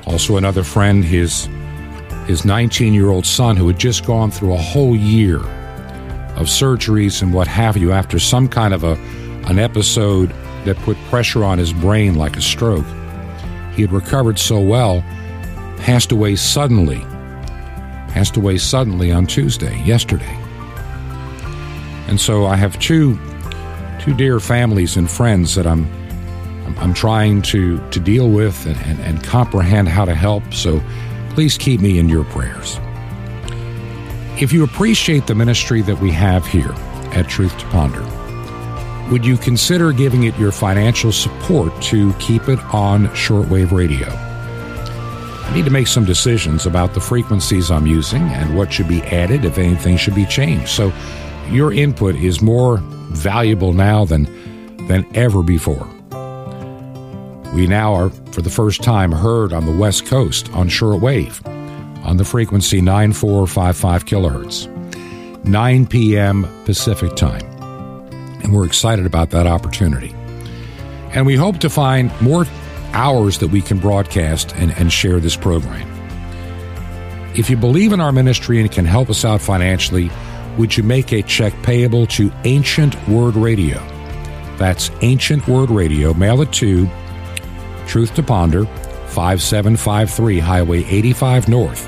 [0.05, 1.47] Also, another friend, his
[2.25, 5.37] his 19 year old son, who had just gone through a whole year
[6.35, 8.95] of surgeries and what have you after some kind of a
[9.49, 10.33] an episode
[10.65, 12.85] that put pressure on his brain like a stroke.
[13.73, 15.01] He had recovered so well,
[15.77, 16.99] passed away suddenly.
[18.09, 20.37] Passed away suddenly on Tuesday, yesterday.
[22.09, 23.17] And so I have two
[24.01, 25.87] two dear families and friends that I'm
[26.77, 30.53] I'm trying to, to deal with and, and, and comprehend how to help.
[30.53, 30.81] So
[31.31, 32.79] please keep me in your prayers.
[34.39, 36.73] If you appreciate the ministry that we have here
[37.11, 38.03] at Truth to Ponder,
[39.11, 44.07] would you consider giving it your financial support to keep it on shortwave radio?
[44.09, 49.01] I need to make some decisions about the frequencies I'm using and what should be
[49.03, 50.67] added if anything should be changed.
[50.67, 50.91] So
[51.49, 52.77] your input is more
[53.11, 54.25] valuable now than
[54.87, 55.87] than ever before.
[57.53, 61.45] We now are, for the first time, heard on the West Coast on shortwave
[62.03, 66.47] on the frequency 9455 kilohertz, 9 p.m.
[66.65, 67.43] Pacific time.
[68.43, 70.13] And we're excited about that opportunity.
[71.11, 72.45] And we hope to find more
[72.93, 75.87] hours that we can broadcast and, and share this program.
[77.35, 80.09] If you believe in our ministry and can help us out financially,
[80.57, 83.77] would you make a check payable to Ancient Word Radio?
[84.57, 86.13] That's Ancient Word Radio.
[86.13, 86.89] Mail it to
[87.87, 91.85] Truth to Ponder, 5753 Highway 85 North.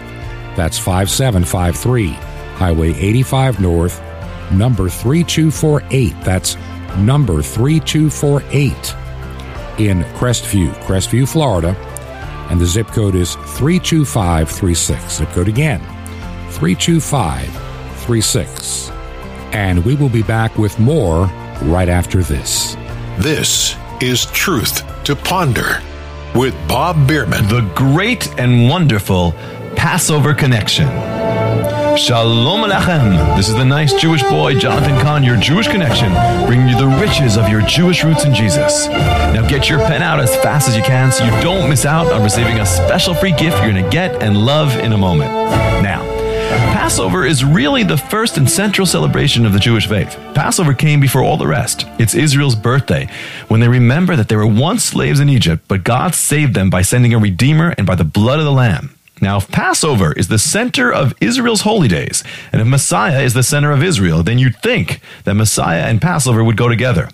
[0.55, 2.07] That's 5753
[2.55, 4.01] Highway 85 North,
[4.51, 6.15] number 3248.
[6.23, 6.55] That's
[6.97, 8.95] number 3248
[9.79, 11.75] in Crestview, Crestview, Florida.
[12.49, 15.17] And the zip code is 32536.
[15.17, 15.79] Zip code again,
[16.51, 18.89] 32536.
[19.51, 21.25] And we will be back with more
[21.63, 22.75] right after this.
[23.19, 25.81] This is Truth to Ponder
[26.36, 27.48] with Bob Bierman.
[27.48, 29.34] The great and wonderful
[29.76, 30.88] Passover Connection.
[31.98, 33.36] Shalom Alechem.
[33.36, 36.12] This is the nice Jewish boy, Jonathan Cahn, your Jewish connection,
[36.46, 38.88] bringing you the riches of your Jewish roots in Jesus.
[38.88, 42.12] Now get your pen out as fast as you can so you don't miss out
[42.12, 45.32] on receiving a special free gift you're going to get and love in a moment.
[45.84, 46.18] Now,
[46.50, 50.17] Passover is really the first and central celebration of the Jewish faith.
[50.33, 51.85] Passover came before all the rest.
[52.00, 53.08] It's Israel's birthday,
[53.50, 56.81] when they remember that they were once slaves in Egypt, but God saved them by
[56.81, 58.95] sending a Redeemer and by the blood of the Lamb.
[59.21, 63.43] Now, if Passover is the center of Israel's holy days, and if Messiah is the
[63.43, 67.10] center of Israel, then you'd think that Messiah and Passover would go together.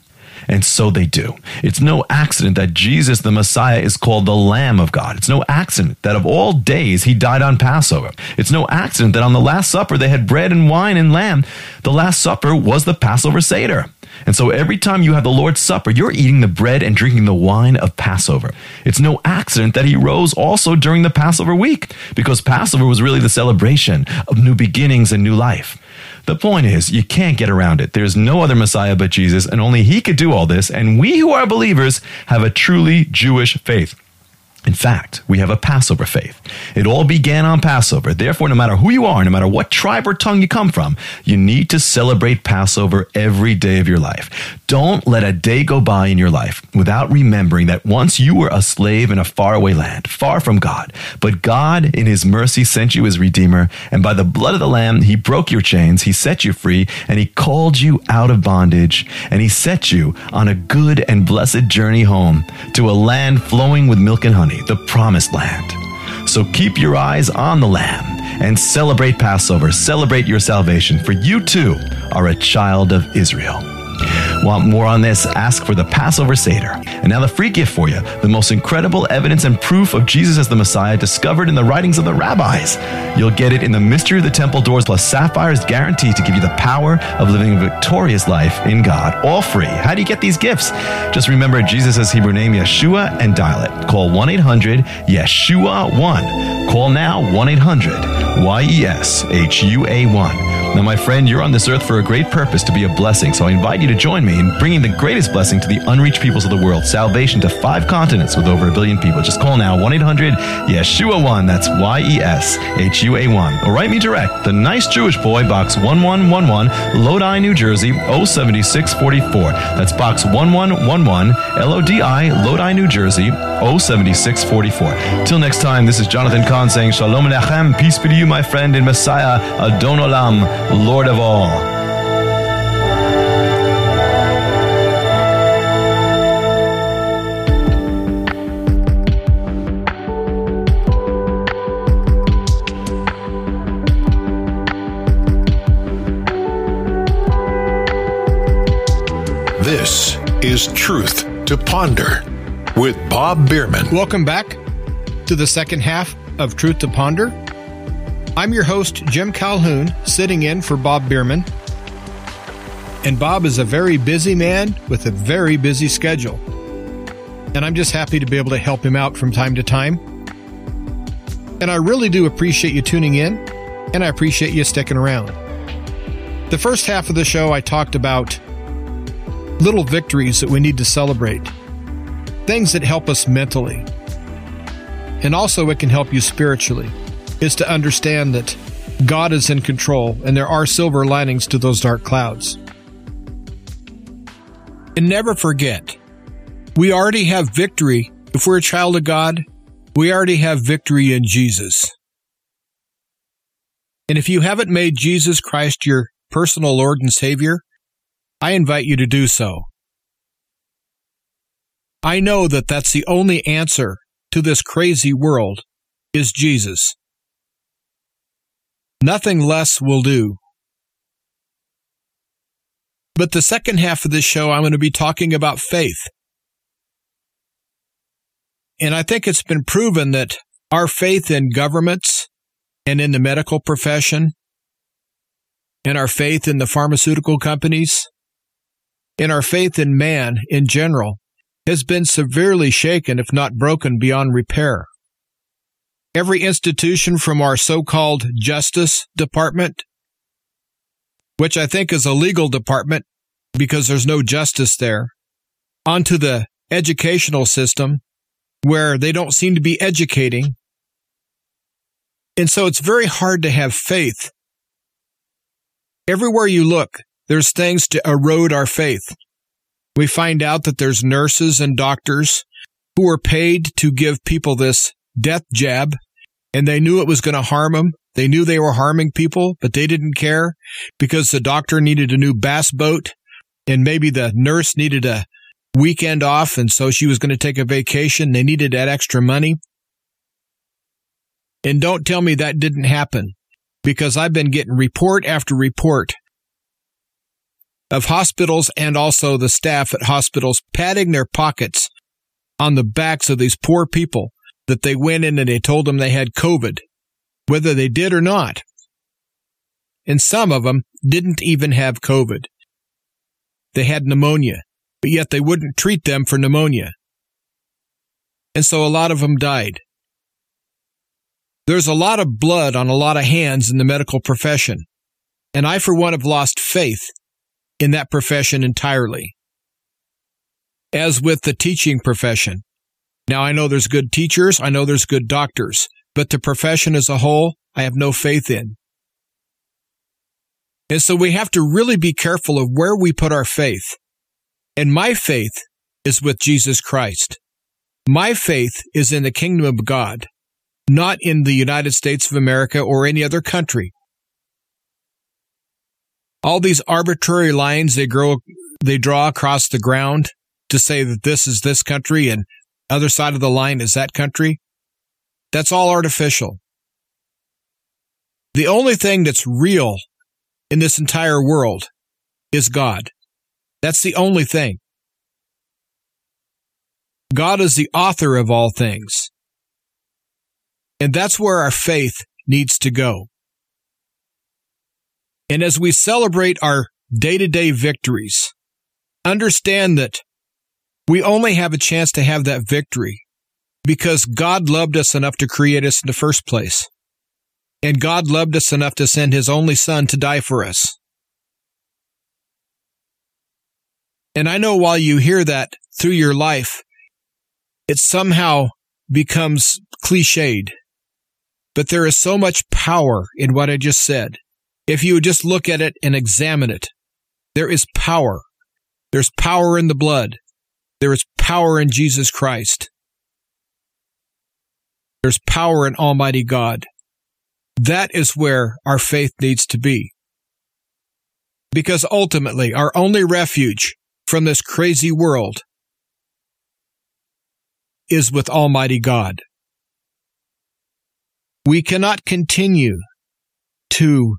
[0.47, 1.35] And so they do.
[1.63, 5.17] It's no accident that Jesus, the Messiah, is called the Lamb of God.
[5.17, 8.11] It's no accident that of all days he died on Passover.
[8.37, 11.45] It's no accident that on the Last Supper they had bread and wine and lamb.
[11.83, 13.85] The Last Supper was the Passover Seder.
[14.25, 17.25] And so every time you have the Lord's Supper, you're eating the bread and drinking
[17.25, 18.53] the wine of Passover.
[18.85, 23.19] It's no accident that he rose also during the Passover week, because Passover was really
[23.19, 25.77] the celebration of new beginnings and new life.
[26.25, 27.93] The point is, you can't get around it.
[27.93, 30.71] There's no other Messiah but Jesus, and only He could do all this.
[30.71, 33.99] And we who are believers have a truly Jewish faith.
[34.65, 36.41] In fact, we have a Passover faith.
[36.75, 38.13] It all began on Passover.
[38.13, 40.97] Therefore, no matter who you are, no matter what tribe or tongue you come from,
[41.23, 44.59] you need to celebrate Passover every day of your life.
[44.67, 48.49] Don't let a day go by in your life without remembering that once you were
[48.51, 50.91] a slave in a faraway land, far from God.
[51.19, 54.67] But God, in His mercy, sent you his Redeemer, and by the blood of the
[54.67, 58.41] Lamb, He broke your chains, He set you free, and He called you out of
[58.41, 62.43] bondage, and He set you on a good and blessed journey home
[62.73, 65.94] to a land flowing with milk and honey, the promised land.
[66.35, 69.71] So keep your eyes on the Lamb and celebrate Passover.
[69.71, 71.79] Celebrate your salvation, for you too
[72.11, 73.74] are a child of Israel.
[74.43, 75.25] Want more on this?
[75.25, 76.79] Ask for the Passover Seder.
[76.85, 80.37] And now the free gift for you the most incredible evidence and proof of Jesus
[80.37, 82.77] as the Messiah discovered in the writings of the rabbis.
[83.17, 86.35] You'll get it in the Mystery of the Temple Doors, plus Sapphire's guarantee to give
[86.35, 89.65] you the power of living a victorious life in God, all free.
[89.65, 90.71] How do you get these gifts?
[91.13, 93.87] Just remember Jesus' Hebrew name, Yeshua, and dial it.
[93.87, 96.69] Call 1 800 Yeshua 1.
[96.69, 100.54] Call now 1 800 Y E S H U A 1.
[100.75, 103.33] Now, my friend, you're on this earth for a great purpose to be a blessing,
[103.33, 106.21] so I invite you to join me in bringing the greatest blessing to the unreached
[106.21, 109.21] peoples of the world salvation to five continents with over a billion people.
[109.21, 110.33] Just call now 1 800
[110.67, 111.45] Yeshua 1.
[111.45, 113.65] That's Y E S H U A 1.
[113.65, 119.53] Or write me direct, The Nice Jewish Boy, Box 1111, Lodi, New Jersey 07644.
[119.53, 125.25] That's Box 1111, L O D I, Lodi, New Jersey 07644.
[125.25, 127.79] Till next time, this is Jonathan Cahn saying Shalom Alechem.
[127.79, 130.64] Peace be to you, my friend, in Messiah, Adon Olam.
[130.73, 131.49] Lord of all.
[149.63, 152.23] This is Truth to Ponder
[152.75, 153.89] with Bob Bierman.
[153.91, 154.57] Welcome back
[155.25, 157.31] to the second half of Truth to Ponder.
[158.37, 161.45] I'm your host, Jim Calhoun, sitting in for Bob Bierman.
[163.05, 166.37] And Bob is a very busy man with a very busy schedule.
[167.55, 169.97] And I'm just happy to be able to help him out from time to time.
[171.61, 173.37] And I really do appreciate you tuning in,
[173.93, 175.27] and I appreciate you sticking around.
[176.49, 178.37] The first half of the show, I talked about
[179.61, 181.47] little victories that we need to celebrate,
[182.47, 183.85] things that help us mentally,
[185.23, 186.91] and also it can help you spiritually
[187.41, 188.55] is to understand that
[189.05, 192.57] God is in control and there are silver linings to those dark clouds.
[194.97, 195.97] And never forget,
[196.77, 198.11] we already have victory.
[198.33, 199.41] If we're a child of God,
[199.95, 201.91] we already have victory in Jesus.
[204.07, 207.59] And if you haven't made Jesus Christ your personal Lord and Savior,
[208.39, 209.63] I invite you to do so.
[212.03, 213.97] I know that that's the only answer
[214.31, 215.61] to this crazy world
[216.13, 216.95] is Jesus.
[219.03, 220.35] Nothing less will do.
[223.15, 225.99] But the second half of this show, I'm going to be talking about faith.
[228.81, 230.37] And I think it's been proven that
[230.71, 232.27] our faith in governments
[232.85, 234.31] and in the medical profession,
[235.85, 238.05] and our faith in the pharmaceutical companies,
[239.17, 241.19] and our faith in man in general
[241.65, 244.85] has been severely shaken, if not broken beyond repair.
[246.15, 249.83] Every institution from our so-called Justice Department,
[251.35, 253.03] which I think is a legal department
[253.51, 255.09] because there's no justice there,
[255.85, 257.99] onto the educational system
[258.63, 260.55] where they don't seem to be educating.
[262.37, 264.31] And so it's very hard to have faith.
[266.07, 269.03] Everywhere you look, there's things to erode our faith.
[269.97, 272.45] We find out that there's nurses and doctors
[272.95, 275.95] who are paid to give people this death jab
[276.55, 277.91] and they knew it was going to harm them.
[278.13, 280.55] They knew they were harming people, but they didn't care
[280.97, 283.11] because the doctor needed a new bass boat
[283.67, 285.25] and maybe the nurse needed a
[285.75, 286.57] weekend off.
[286.57, 288.31] And so she was going to take a vacation.
[288.31, 289.57] They needed that extra money.
[291.65, 293.33] And don't tell me that didn't happen
[293.83, 296.13] because I've been getting report after report
[297.91, 301.89] of hospitals and also the staff at hospitals padding their pockets
[302.59, 304.31] on the backs of these poor people
[304.67, 306.79] that they went in and they told them they had COVID,
[307.47, 308.61] whether they did or not.
[310.07, 312.45] And some of them didn't even have COVID.
[313.73, 314.63] They had pneumonia,
[315.01, 316.91] but yet they wouldn't treat them for pneumonia.
[318.53, 319.79] And so a lot of them died.
[321.67, 324.85] There's a lot of blood on a lot of hands in the medical profession.
[325.53, 327.01] And I, for one, have lost faith
[327.79, 329.35] in that profession entirely.
[330.93, 332.64] As with the teaching profession.
[333.27, 337.09] Now, I know there's good teachers, I know there's good doctors, but the profession as
[337.09, 338.77] a whole, I have no faith in.
[340.89, 343.97] And so we have to really be careful of where we put our faith.
[344.77, 345.53] And my faith
[346.03, 347.39] is with Jesus Christ.
[348.07, 350.27] My faith is in the kingdom of God,
[350.87, 353.91] not in the United States of America or any other country.
[356.43, 358.37] All these arbitrary lines they grow,
[358.83, 360.27] they draw across the ground
[360.69, 362.45] to say that this is this country and
[362.89, 364.59] other side of the line is that country.
[365.51, 366.59] That's all artificial.
[368.53, 369.97] The only thing that's real
[370.69, 371.89] in this entire world
[372.51, 373.09] is God.
[373.81, 374.79] That's the only thing.
[377.33, 379.29] God is the author of all things.
[380.99, 382.15] And that's where our faith
[382.47, 383.27] needs to go.
[385.49, 388.53] And as we celebrate our day to day victories,
[389.23, 390.21] understand that
[391.07, 393.21] we only have a chance to have that victory
[393.83, 396.87] because God loved us enough to create us in the first place.
[397.83, 400.97] And God loved us enough to send his only son to die for us.
[404.33, 406.81] And I know while you hear that through your life,
[407.87, 408.69] it somehow
[409.09, 410.69] becomes cliched.
[411.75, 414.37] But there is so much power in what I just said.
[414.87, 416.87] If you just look at it and examine it,
[417.53, 418.41] there is power.
[419.11, 420.37] There's power in the blood.
[420.99, 422.89] There is power in Jesus Christ.
[425.21, 426.85] There's power in Almighty God.
[427.77, 430.11] That is where our faith needs to be.
[431.71, 433.95] Because ultimately, our only refuge
[434.27, 435.61] from this crazy world
[438.09, 439.39] is with Almighty God.
[441.65, 442.99] We cannot continue
[443.91, 444.37] to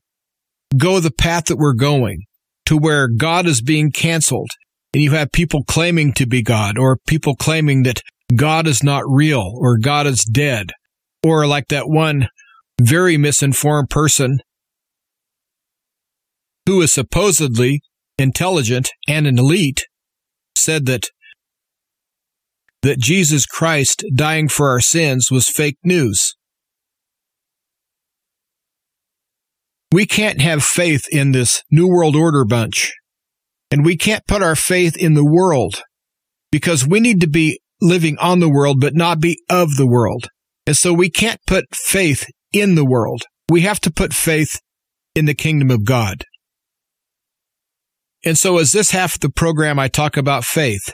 [0.77, 2.23] go the path that we're going
[2.67, 4.51] to where God is being canceled
[4.97, 8.01] and you have people claiming to be God or people claiming that
[8.35, 10.73] God is not real or God is dead
[11.23, 12.31] or like that one
[12.81, 14.39] very misinformed person
[16.65, 17.83] who is supposedly
[18.17, 19.85] intelligent and an elite
[20.57, 21.11] said that
[22.81, 26.35] that Jesus Christ dying for our sins was fake news.
[29.93, 32.95] We can't have faith in this New World Order bunch.
[33.71, 35.83] And we can't put our faith in the world
[36.53, 40.29] because we need to be living on the world, but not be of the world.
[40.67, 43.23] And so we can't put faith in the world.
[43.51, 44.61] We have to put faith
[45.15, 46.25] in the kingdom of God.
[48.25, 50.93] And so as this half of the program, I talk about faith,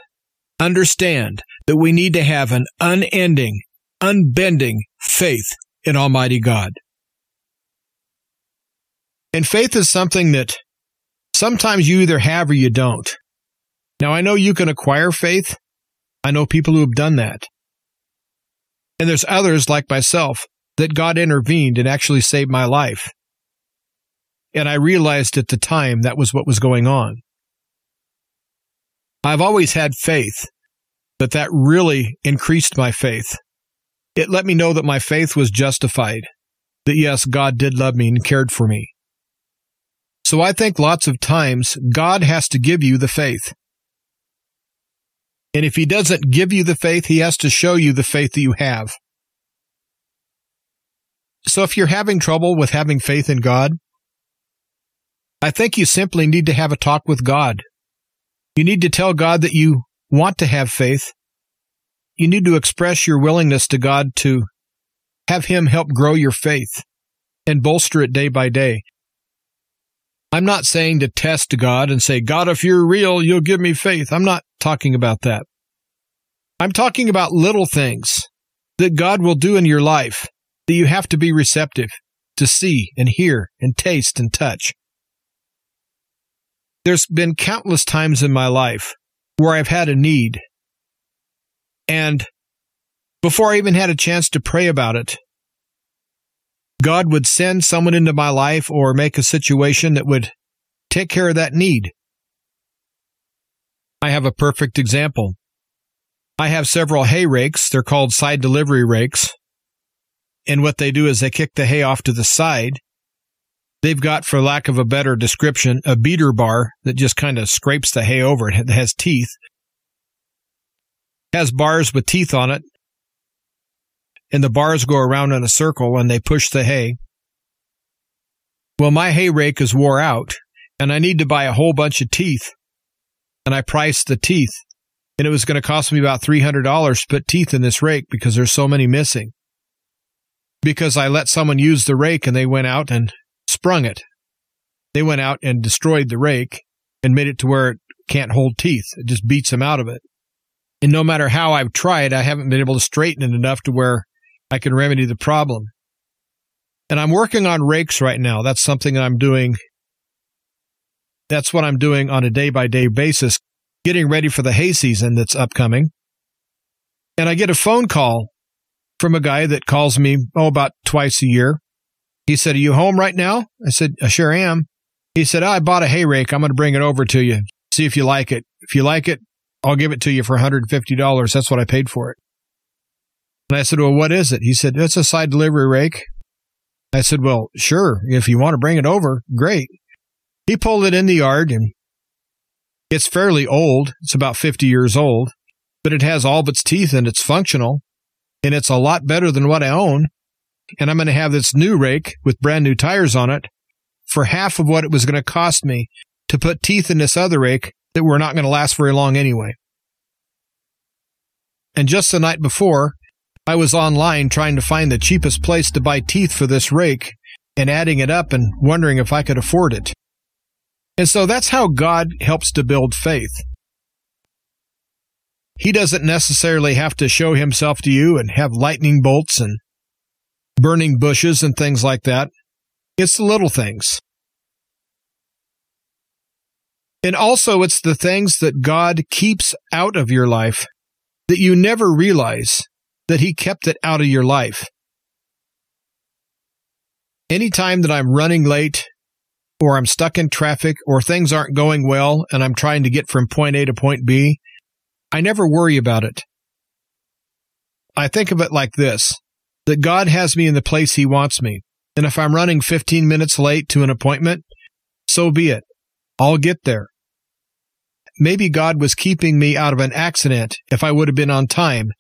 [0.60, 3.60] understand that we need to have an unending,
[4.02, 5.46] unbending faith
[5.84, 6.72] in Almighty God.
[9.32, 10.56] And faith is something that
[11.42, 13.16] sometimes you either have or you don't.
[14.00, 15.56] Now, I know you can acquire faith.
[16.22, 17.42] I know people who have done that.
[19.00, 23.10] And there's others like myself that God intervened and actually saved my life.
[24.54, 27.16] And I realized at the time that was what was going on.
[29.24, 30.46] I've always had faith,
[31.18, 33.36] but that really increased my faith.
[34.14, 36.22] It let me know that my faith was justified,
[36.86, 38.91] that yes, God did love me and cared for me.
[40.32, 43.52] So I think lots of times God has to give you the faith.
[45.52, 48.32] And if he doesn't give you the faith, he has to show you the faith
[48.32, 48.94] that you have.
[51.46, 53.72] So if you're having trouble with having faith in God,
[55.42, 57.60] I think you simply need to have a talk with God.
[58.56, 61.12] You need to tell God that you want to have faith.
[62.16, 64.44] You need to express your willingness to God to
[65.28, 66.82] have Him help grow your faith
[67.46, 68.80] and bolster it day by day.
[70.34, 73.74] I'm not saying to test God and say, God, if you're real, you'll give me
[73.74, 74.10] faith.
[74.10, 75.44] I'm not talking about that.
[76.58, 78.22] I'm talking about little things
[78.78, 80.26] that God will do in your life
[80.66, 81.90] that you have to be receptive
[82.38, 84.72] to see and hear and taste and touch.
[86.84, 88.94] There's been countless times in my life
[89.36, 90.40] where I've had a need.
[91.88, 92.24] And
[93.20, 95.16] before I even had a chance to pray about it,
[96.82, 100.30] God would send someone into my life or make a situation that would
[100.90, 101.92] take care of that need.
[104.02, 105.34] I have a perfect example.
[106.38, 107.68] I have several hay rakes.
[107.68, 109.32] They're called side delivery rakes.
[110.46, 112.72] And what they do is they kick the hay off to the side.
[113.82, 117.48] They've got, for lack of a better description, a beater bar that just kind of
[117.48, 118.48] scrapes the hay over.
[118.48, 119.28] It has teeth.
[121.32, 122.62] It has bars with teeth on it.
[124.32, 126.96] And the bars go around in a circle and they push the hay.
[128.78, 130.34] Well, my hay rake is wore out
[130.80, 132.50] and I need to buy a whole bunch of teeth.
[133.44, 134.54] And I priced the teeth
[135.18, 138.06] and it was going to cost me about $300 to put teeth in this rake
[138.10, 139.32] because there's so many missing.
[140.62, 143.12] Because I let someone use the rake and they went out and
[143.48, 144.02] sprung it.
[144.94, 146.62] They went out and destroyed the rake
[147.02, 147.78] and made it to where it
[148.08, 148.84] can't hold teeth.
[148.96, 150.02] It just beats them out of it.
[150.80, 153.70] And no matter how I've tried, I haven't been able to straighten it enough to
[153.70, 154.04] where
[154.52, 155.64] I can remedy the problem.
[156.90, 158.42] And I'm working on rakes right now.
[158.42, 159.56] That's something I'm doing.
[161.30, 163.40] That's what I'm doing on a day by day basis,
[163.82, 165.88] getting ready for the hay season that's upcoming.
[167.16, 168.28] And I get a phone call
[169.00, 171.58] from a guy that calls me, oh, about twice a year.
[172.26, 173.46] He said, Are you home right now?
[173.66, 174.66] I said, I sure am.
[175.14, 176.32] He said, oh, I bought a hay rake.
[176.32, 177.40] I'm going to bring it over to you.
[177.72, 178.44] See if you like it.
[178.60, 179.20] If you like it,
[179.64, 181.32] I'll give it to you for $150.
[181.32, 182.18] That's what I paid for it.
[183.52, 184.40] And I said, Well, what is it?
[184.40, 186.04] He said, It's a side delivery rake.
[186.90, 188.00] I said, Well, sure.
[188.06, 189.68] If you want to bring it over, great.
[190.46, 191.74] He pulled it in the yard and
[192.88, 193.92] it's fairly old.
[194.00, 195.32] It's about 50 years old,
[195.84, 197.82] but it has all of its teeth and it's functional
[198.42, 200.06] and it's a lot better than what I own.
[200.80, 203.48] And I'm going to have this new rake with brand new tires on it
[204.06, 205.88] for half of what it was going to cost me
[206.28, 209.18] to put teeth in this other rake that were not going to last very long
[209.18, 209.52] anyway.
[211.74, 212.94] And just the night before,
[213.46, 217.14] I was online trying to find the cheapest place to buy teeth for this rake
[217.56, 219.92] and adding it up and wondering if I could afford it.
[220.96, 223.32] And so that's how God helps to build faith.
[225.58, 229.58] He doesn't necessarily have to show himself to you and have lightning bolts and
[230.56, 232.30] burning bushes and things like that.
[232.96, 233.98] It's the little things.
[237.02, 240.66] And also, it's the things that God keeps out of your life
[241.26, 242.62] that you never realize
[243.08, 244.66] that He kept it out of your life.
[247.30, 248.84] Anytime that I'm running late,
[249.60, 253.08] or I'm stuck in traffic, or things aren't going well and I'm trying to get
[253.08, 254.38] from point A to point B,
[255.10, 256.22] I never worry about it.
[257.96, 259.14] I think of it like this
[259.66, 261.62] that God has me in the place He wants me.
[261.94, 264.44] And if I'm running 15 minutes late to an appointment,
[265.06, 265.62] so be it.
[266.18, 266.88] I'll get there.
[268.18, 271.46] Maybe God was keeping me out of an accident if I would have been on
[271.46, 271.90] time.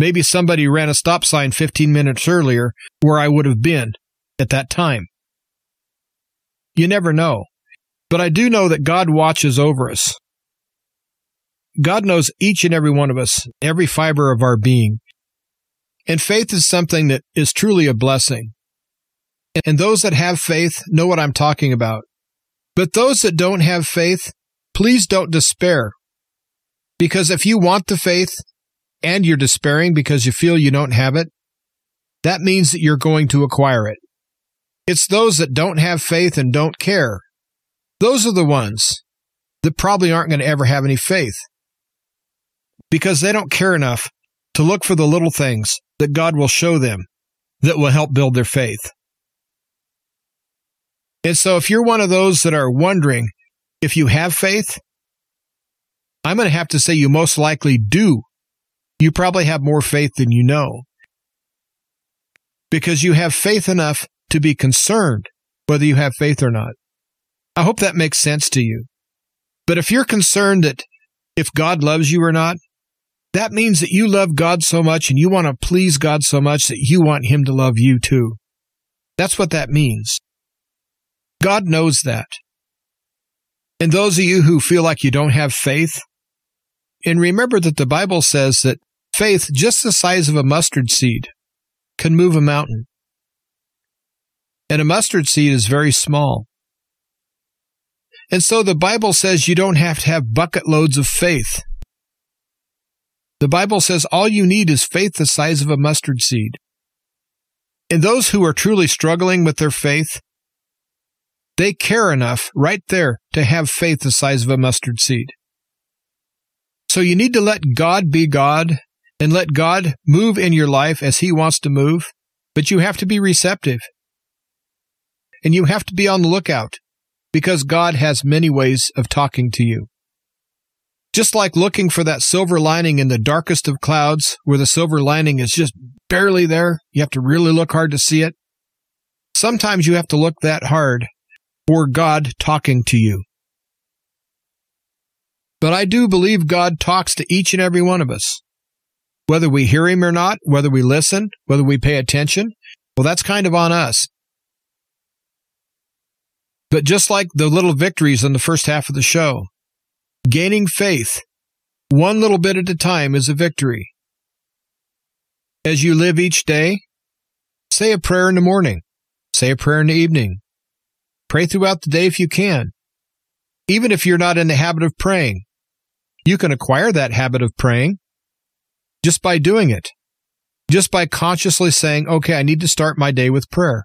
[0.00, 2.72] Maybe somebody ran a stop sign 15 minutes earlier
[3.02, 3.92] where I would have been
[4.38, 5.08] at that time.
[6.74, 7.44] You never know.
[8.08, 10.14] But I do know that God watches over us.
[11.82, 15.00] God knows each and every one of us, every fiber of our being.
[16.08, 18.52] And faith is something that is truly a blessing.
[19.66, 22.04] And those that have faith know what I'm talking about.
[22.74, 24.32] But those that don't have faith,
[24.72, 25.90] please don't despair.
[26.98, 28.34] Because if you want the faith
[29.02, 31.28] and you're despairing because you feel you don't have it,
[32.22, 33.98] that means that you're going to acquire it.
[34.86, 37.20] It's those that don't have faith and don't care.
[38.00, 39.02] Those are the ones
[39.62, 41.36] that probably aren't going to ever have any faith
[42.90, 44.08] because they don't care enough
[44.54, 47.04] to look for the little things that God will show them
[47.60, 48.90] that will help build their faith.
[51.22, 53.28] And so if you're one of those that are wondering
[53.80, 54.78] if you have faith,
[56.24, 58.22] I'm going to have to say you most likely do.
[59.00, 60.82] You probably have more faith than you know.
[62.70, 65.26] Because you have faith enough to be concerned
[65.66, 66.72] whether you have faith or not.
[67.54, 68.84] I hope that makes sense to you.
[69.66, 70.82] But if you're concerned that
[71.36, 72.56] if God loves you or not,
[73.32, 76.40] that means that you love God so much and you want to please God so
[76.40, 78.34] much that you want Him to love you too.
[79.16, 80.18] That's what that means.
[81.40, 82.26] God knows that.
[83.78, 86.00] And those of you who feel like you don't have faith,
[87.06, 88.78] and remember that the Bible says that
[89.20, 91.28] faith, just the size of a mustard seed,
[91.98, 92.86] can move a mountain.
[94.70, 96.46] And a mustard seed is very small.
[98.30, 101.60] And so the Bible says you don't have to have bucket loads of faith.
[103.40, 106.52] The Bible says all you need is faith the size of a mustard seed.
[107.90, 110.22] And those who are truly struggling with their faith,
[111.58, 115.26] they care enough right there to have faith the size of a mustard seed.
[116.88, 118.78] So you need to let God be God
[119.20, 122.10] and let God move in your life as He wants to move,
[122.54, 123.80] but you have to be receptive.
[125.44, 126.78] And you have to be on the lookout
[127.32, 129.86] because God has many ways of talking to you.
[131.12, 135.02] Just like looking for that silver lining in the darkest of clouds where the silver
[135.02, 135.74] lining is just
[136.08, 138.34] barely there, you have to really look hard to see it.
[139.34, 141.06] Sometimes you have to look that hard
[141.66, 143.24] for God talking to you.
[145.60, 148.40] But I do believe God talks to each and every one of us.
[149.30, 152.50] Whether we hear Him or not, whether we listen, whether we pay attention,
[152.96, 154.08] well, that's kind of on us.
[156.68, 159.44] But just like the little victories in the first half of the show,
[160.28, 161.20] gaining faith
[161.90, 163.92] one little bit at a time is a victory.
[165.64, 166.80] As you live each day,
[167.70, 168.80] say a prayer in the morning,
[169.32, 170.40] say a prayer in the evening,
[171.28, 172.72] pray throughout the day if you can.
[173.68, 175.44] Even if you're not in the habit of praying,
[176.26, 178.00] you can acquire that habit of praying
[179.04, 179.88] just by doing it,
[180.70, 183.84] just by consciously saying, okay, I need to start my day with prayer.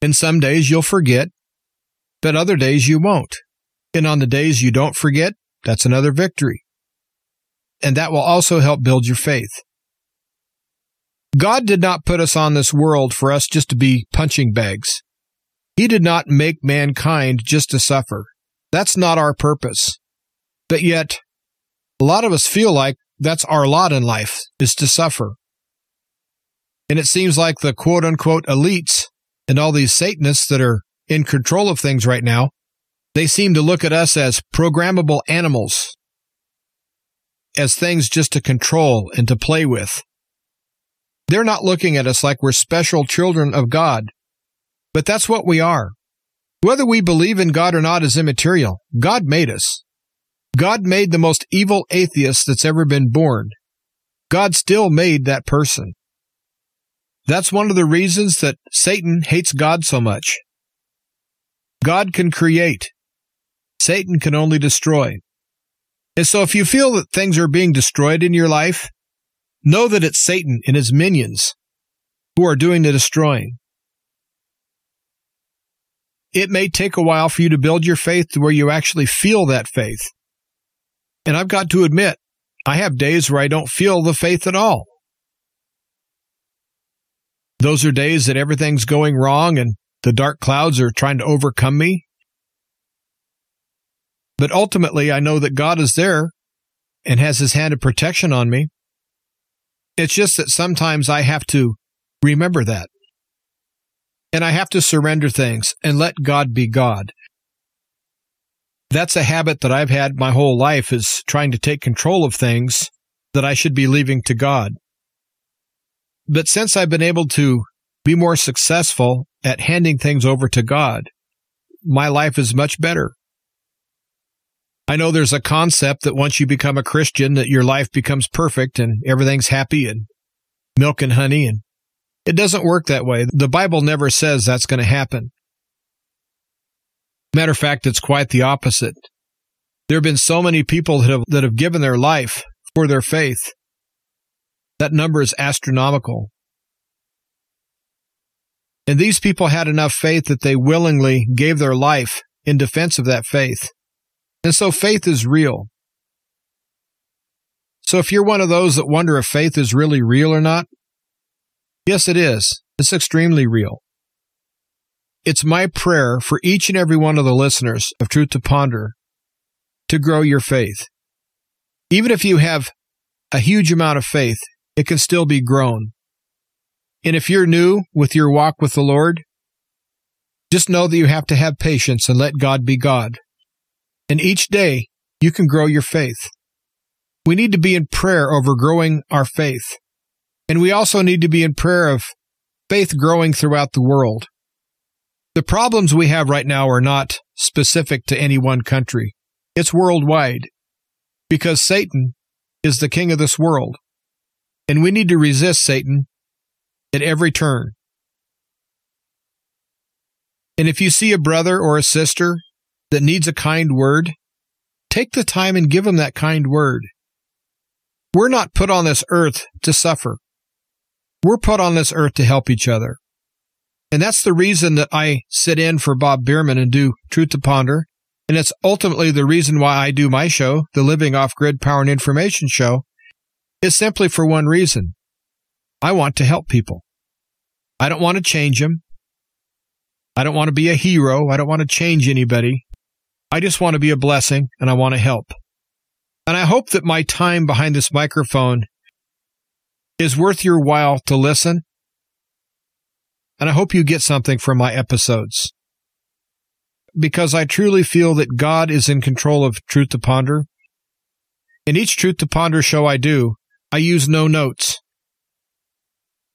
[0.00, 1.28] And some days you'll forget,
[2.20, 3.36] but other days you won't.
[3.94, 5.34] And on the days you don't forget,
[5.64, 6.64] that's another victory.
[7.82, 9.50] And that will also help build your faith.
[11.36, 15.02] God did not put us on this world for us just to be punching bags.
[15.76, 18.26] He did not make mankind just to suffer.
[18.70, 19.98] That's not our purpose.
[20.68, 21.20] But yet,
[22.00, 25.34] a lot of us feel like that's our lot in life, is to suffer.
[26.88, 29.04] And it seems like the quote unquote elites
[29.48, 32.50] and all these Satanists that are in control of things right now,
[33.14, 35.96] they seem to look at us as programmable animals,
[37.56, 40.02] as things just to control and to play with.
[41.28, 44.04] They're not looking at us like we're special children of God,
[44.92, 45.92] but that's what we are.
[46.62, 48.78] Whether we believe in God or not is immaterial.
[48.98, 49.82] God made us.
[50.56, 53.50] God made the most evil atheist that's ever been born.
[54.30, 55.94] God still made that person.
[57.26, 60.38] That's one of the reasons that Satan hates God so much.
[61.84, 62.90] God can create.
[63.80, 65.16] Satan can only destroy.
[66.16, 68.88] And so if you feel that things are being destroyed in your life,
[69.64, 71.54] know that it's Satan and his minions
[72.36, 73.56] who are doing the destroying.
[76.32, 79.06] It may take a while for you to build your faith to where you actually
[79.06, 80.10] feel that faith.
[81.24, 82.16] And I've got to admit,
[82.66, 84.84] I have days where I don't feel the faith at all.
[87.58, 91.78] Those are days that everything's going wrong and the dark clouds are trying to overcome
[91.78, 92.04] me.
[94.36, 96.30] But ultimately, I know that God is there
[97.04, 98.68] and has his hand of protection on me.
[99.96, 101.74] It's just that sometimes I have to
[102.22, 102.88] remember that.
[104.32, 107.12] And I have to surrender things and let God be God.
[108.92, 112.34] That's a habit that I've had my whole life is trying to take control of
[112.34, 112.90] things
[113.32, 114.72] that I should be leaving to God.
[116.28, 117.62] But since I've been able to
[118.04, 121.04] be more successful at handing things over to God,
[121.82, 123.12] my life is much better.
[124.86, 128.28] I know there's a concept that once you become a Christian that your life becomes
[128.28, 130.02] perfect and everything's happy and
[130.78, 131.60] milk and honey and
[132.26, 133.24] it doesn't work that way.
[133.32, 135.32] The Bible never says that's going to happen.
[137.34, 138.94] Matter of fact, it's quite the opposite.
[139.88, 142.42] There have been so many people that have, that have given their life
[142.74, 143.40] for their faith.
[144.78, 146.30] That number is astronomical.
[148.86, 153.04] And these people had enough faith that they willingly gave their life in defense of
[153.06, 153.70] that faith.
[154.44, 155.66] And so faith is real.
[157.86, 160.66] So if you're one of those that wonder if faith is really real or not,
[161.86, 162.62] yes, it is.
[162.78, 163.82] It's extremely real.
[165.24, 168.94] It's my prayer for each and every one of the listeners of Truth to Ponder
[169.88, 170.88] to grow your faith.
[171.90, 172.70] Even if you have
[173.30, 174.40] a huge amount of faith,
[174.74, 175.92] it can still be grown.
[177.04, 179.22] And if you're new with your walk with the Lord,
[180.50, 183.18] just know that you have to have patience and let God be God.
[184.08, 184.88] And each day
[185.20, 186.30] you can grow your faith.
[187.24, 189.78] We need to be in prayer over growing our faith.
[190.48, 192.02] And we also need to be in prayer of
[192.68, 194.26] faith growing throughout the world.
[195.34, 199.14] The problems we have right now are not specific to any one country.
[199.56, 200.48] It's worldwide
[201.30, 202.14] because Satan
[202.62, 203.76] is the king of this world.
[204.68, 206.06] And we need to resist Satan
[206.92, 207.72] at every turn.
[210.58, 212.36] And if you see a brother or a sister
[212.90, 214.12] that needs a kind word,
[214.90, 216.82] take the time and give them that kind word.
[218.14, 220.18] We're not put on this earth to suffer.
[221.24, 222.98] We're put on this earth to help each other.
[223.92, 227.38] And that's the reason that I sit in for Bob Bierman and do Truth to
[227.38, 227.84] Ponder.
[228.26, 231.82] And it's ultimately the reason why I do my show, the Living Off Grid Power
[231.82, 232.84] and Information Show,
[233.60, 234.94] is simply for one reason.
[235.82, 236.82] I want to help people.
[237.78, 238.80] I don't want to change them.
[240.16, 241.28] I don't want to be a hero.
[241.28, 242.64] I don't want to change anybody.
[243.30, 245.32] I just want to be a blessing and I want to help.
[246.26, 248.62] And I hope that my time behind this microphone
[249.98, 251.60] is worth your while to listen.
[253.38, 255.52] And I hope you get something from my episodes.
[256.98, 260.44] Because I truly feel that God is in control of Truth to Ponder.
[261.66, 263.34] In each Truth to Ponder show I do,
[263.70, 264.78] I use no notes.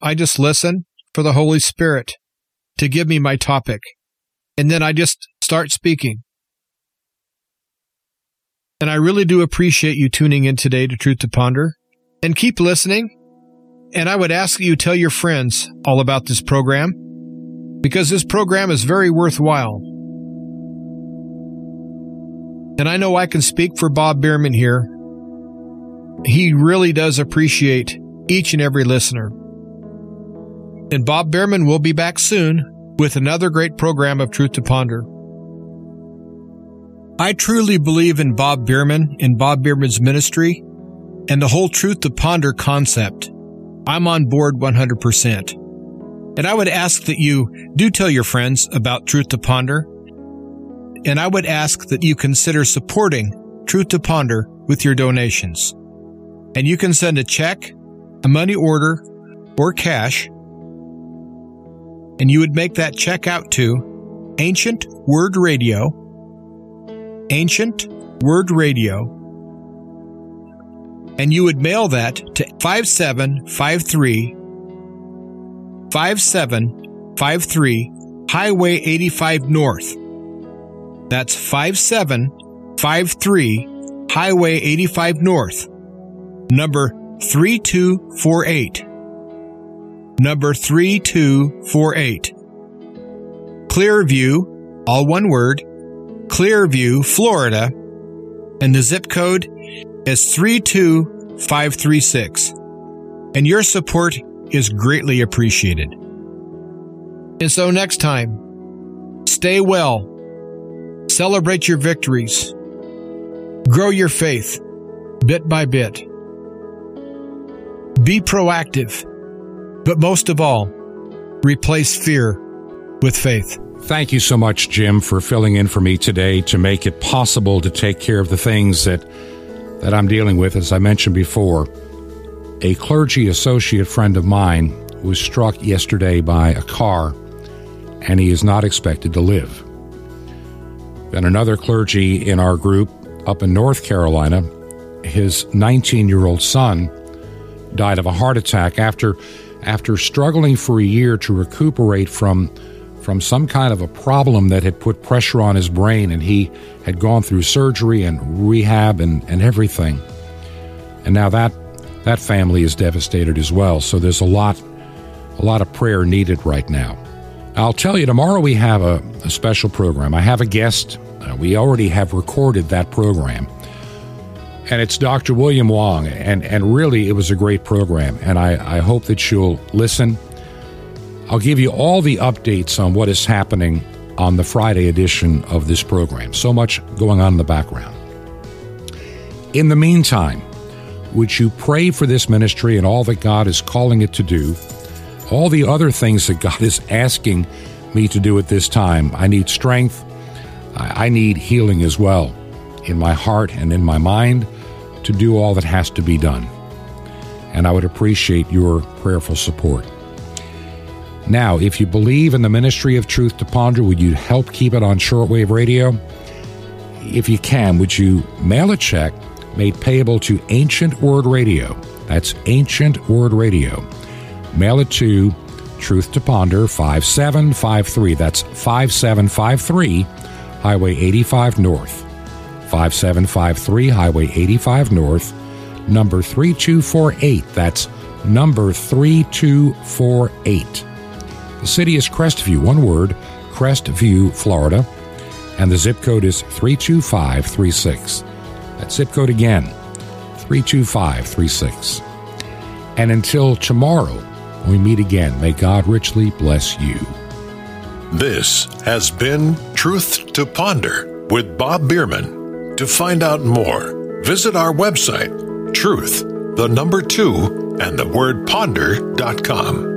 [0.01, 2.13] I just listen for the Holy Spirit
[2.77, 3.81] to give me my topic.
[4.57, 6.23] and then I just start speaking.
[8.81, 11.73] And I really do appreciate you tuning in today to Truth to Ponder
[12.21, 13.16] and keep listening.
[13.93, 16.93] And I would ask that you tell your friends all about this program
[17.81, 19.81] because this program is very worthwhile.
[22.79, 24.87] And I know I can speak for Bob Bierman here.
[26.25, 29.27] He really does appreciate each and every listener.
[30.91, 35.03] And Bob Bierman will be back soon with another great program of Truth to Ponder.
[37.19, 40.63] I truly believe in Bob Bierman, in Bob Bierman's ministry,
[41.29, 43.31] and the whole Truth to Ponder concept.
[43.87, 45.53] I'm on board 100%.
[46.37, 49.87] And I would ask that you do tell your friends about Truth to Ponder.
[51.05, 55.73] And I would ask that you consider supporting Truth to Ponder with your donations.
[56.55, 57.71] And you can send a check,
[58.23, 59.03] a money order,
[59.57, 60.29] or cash
[62.19, 65.93] and you would make that check out to Ancient Word Radio,
[67.29, 67.87] Ancient
[68.21, 69.05] Word Radio,
[71.19, 74.35] and you would mail that to 5753
[75.91, 77.91] 5753
[78.29, 79.95] Highway 85 North.
[81.09, 83.67] That's 5753
[84.11, 85.67] Highway 85 North,
[86.51, 86.89] number
[87.21, 88.87] 3248
[90.19, 92.33] number 3248.
[93.67, 95.61] Clearview, all one word,
[96.27, 97.71] Clearview, Florida,
[98.61, 99.47] and the zip code
[100.07, 102.49] is 32536.
[103.35, 104.17] And your support
[104.51, 105.93] is greatly appreciated.
[105.93, 110.09] And so next time, stay well,
[111.09, 112.51] celebrate your victories,
[113.69, 114.59] grow your faith
[115.25, 115.95] bit by bit,
[118.03, 119.05] be proactive
[119.87, 120.65] but most of all,
[121.45, 122.37] replace fear
[123.01, 123.57] with faith.
[123.83, 127.61] Thank you so much, Jim, for filling in for me today to make it possible
[127.61, 129.09] to take care of the things that
[129.81, 130.55] that I'm dealing with.
[130.55, 131.67] As I mentioned before,
[132.61, 134.73] a clergy associate friend of mine
[135.03, 137.13] was struck yesterday by a car,
[138.01, 139.63] and he is not expected to live.
[141.11, 142.89] Then another clergy in our group
[143.27, 144.41] up in North Carolina,
[145.03, 146.91] his 19 year old son
[147.75, 149.15] died of a heart attack after
[149.63, 152.49] after struggling for a year to recuperate from
[153.07, 156.51] from some kind of a problem that had put pressure on his brain and he
[156.83, 159.97] had gone through surgery and rehab and, and everything.
[161.05, 161.53] And now that
[162.03, 163.79] that family is devastated as well.
[163.79, 164.61] So there's a lot
[165.39, 167.01] a lot of prayer needed right now.
[167.55, 170.13] I'll tell you tomorrow we have a, a special program.
[170.13, 170.99] I have a guest.
[171.21, 173.47] Uh, we already have recorded that program
[174.69, 175.33] and it's Dr.
[175.33, 176.07] William Wong.
[176.07, 180.17] And, and really, it was a great program, and I, I hope that you'll listen.
[181.29, 183.83] I'll give you all the updates on what is happening
[184.17, 186.33] on the Friday edition of this program.
[186.33, 187.95] So much going on in the background.
[189.53, 190.41] In the meantime,
[191.13, 194.55] would you pray for this ministry and all that God is calling it to do?
[195.29, 197.45] All the other things that God is asking
[197.93, 199.11] me to do at this time.
[199.15, 200.03] I need strength.
[200.75, 202.33] I need healing as well
[202.85, 204.47] in my heart and in my mind
[205.03, 206.45] to do all that has to be done.
[207.53, 209.85] And I would appreciate your prayerful support.
[211.29, 214.73] Now, if you believe in the ministry of Truth to Ponder, would you help keep
[214.73, 215.97] it on shortwave radio?
[217.01, 219.13] If you can, would you mail a check
[219.57, 221.73] made payable to Ancient Word Radio?
[222.07, 223.85] That's Ancient Word Radio.
[224.55, 225.33] Mail it to
[225.79, 228.13] Truth to Ponder 5753.
[228.13, 230.01] That's 5753
[230.61, 232.07] Highway 85 North.
[232.67, 235.33] 5753 Highway 85 North,
[235.87, 237.43] number 3248.
[237.53, 237.87] That's
[238.25, 240.85] number 3248.
[241.61, 243.15] The city is Crestview, one word,
[243.51, 244.85] Crestview, Florida,
[245.57, 248.23] and the zip code is 32536.
[248.77, 249.63] That zip code again,
[250.37, 252.01] 32536.
[252.97, 254.23] And until tomorrow,
[254.67, 256.99] we meet again, may God richly bless you.
[258.13, 262.75] This has been Truth to Ponder with Bob Bierman.
[262.77, 266.23] To find out more, visit our website, truth,
[266.55, 269.96] the number two, and the word ponder.com.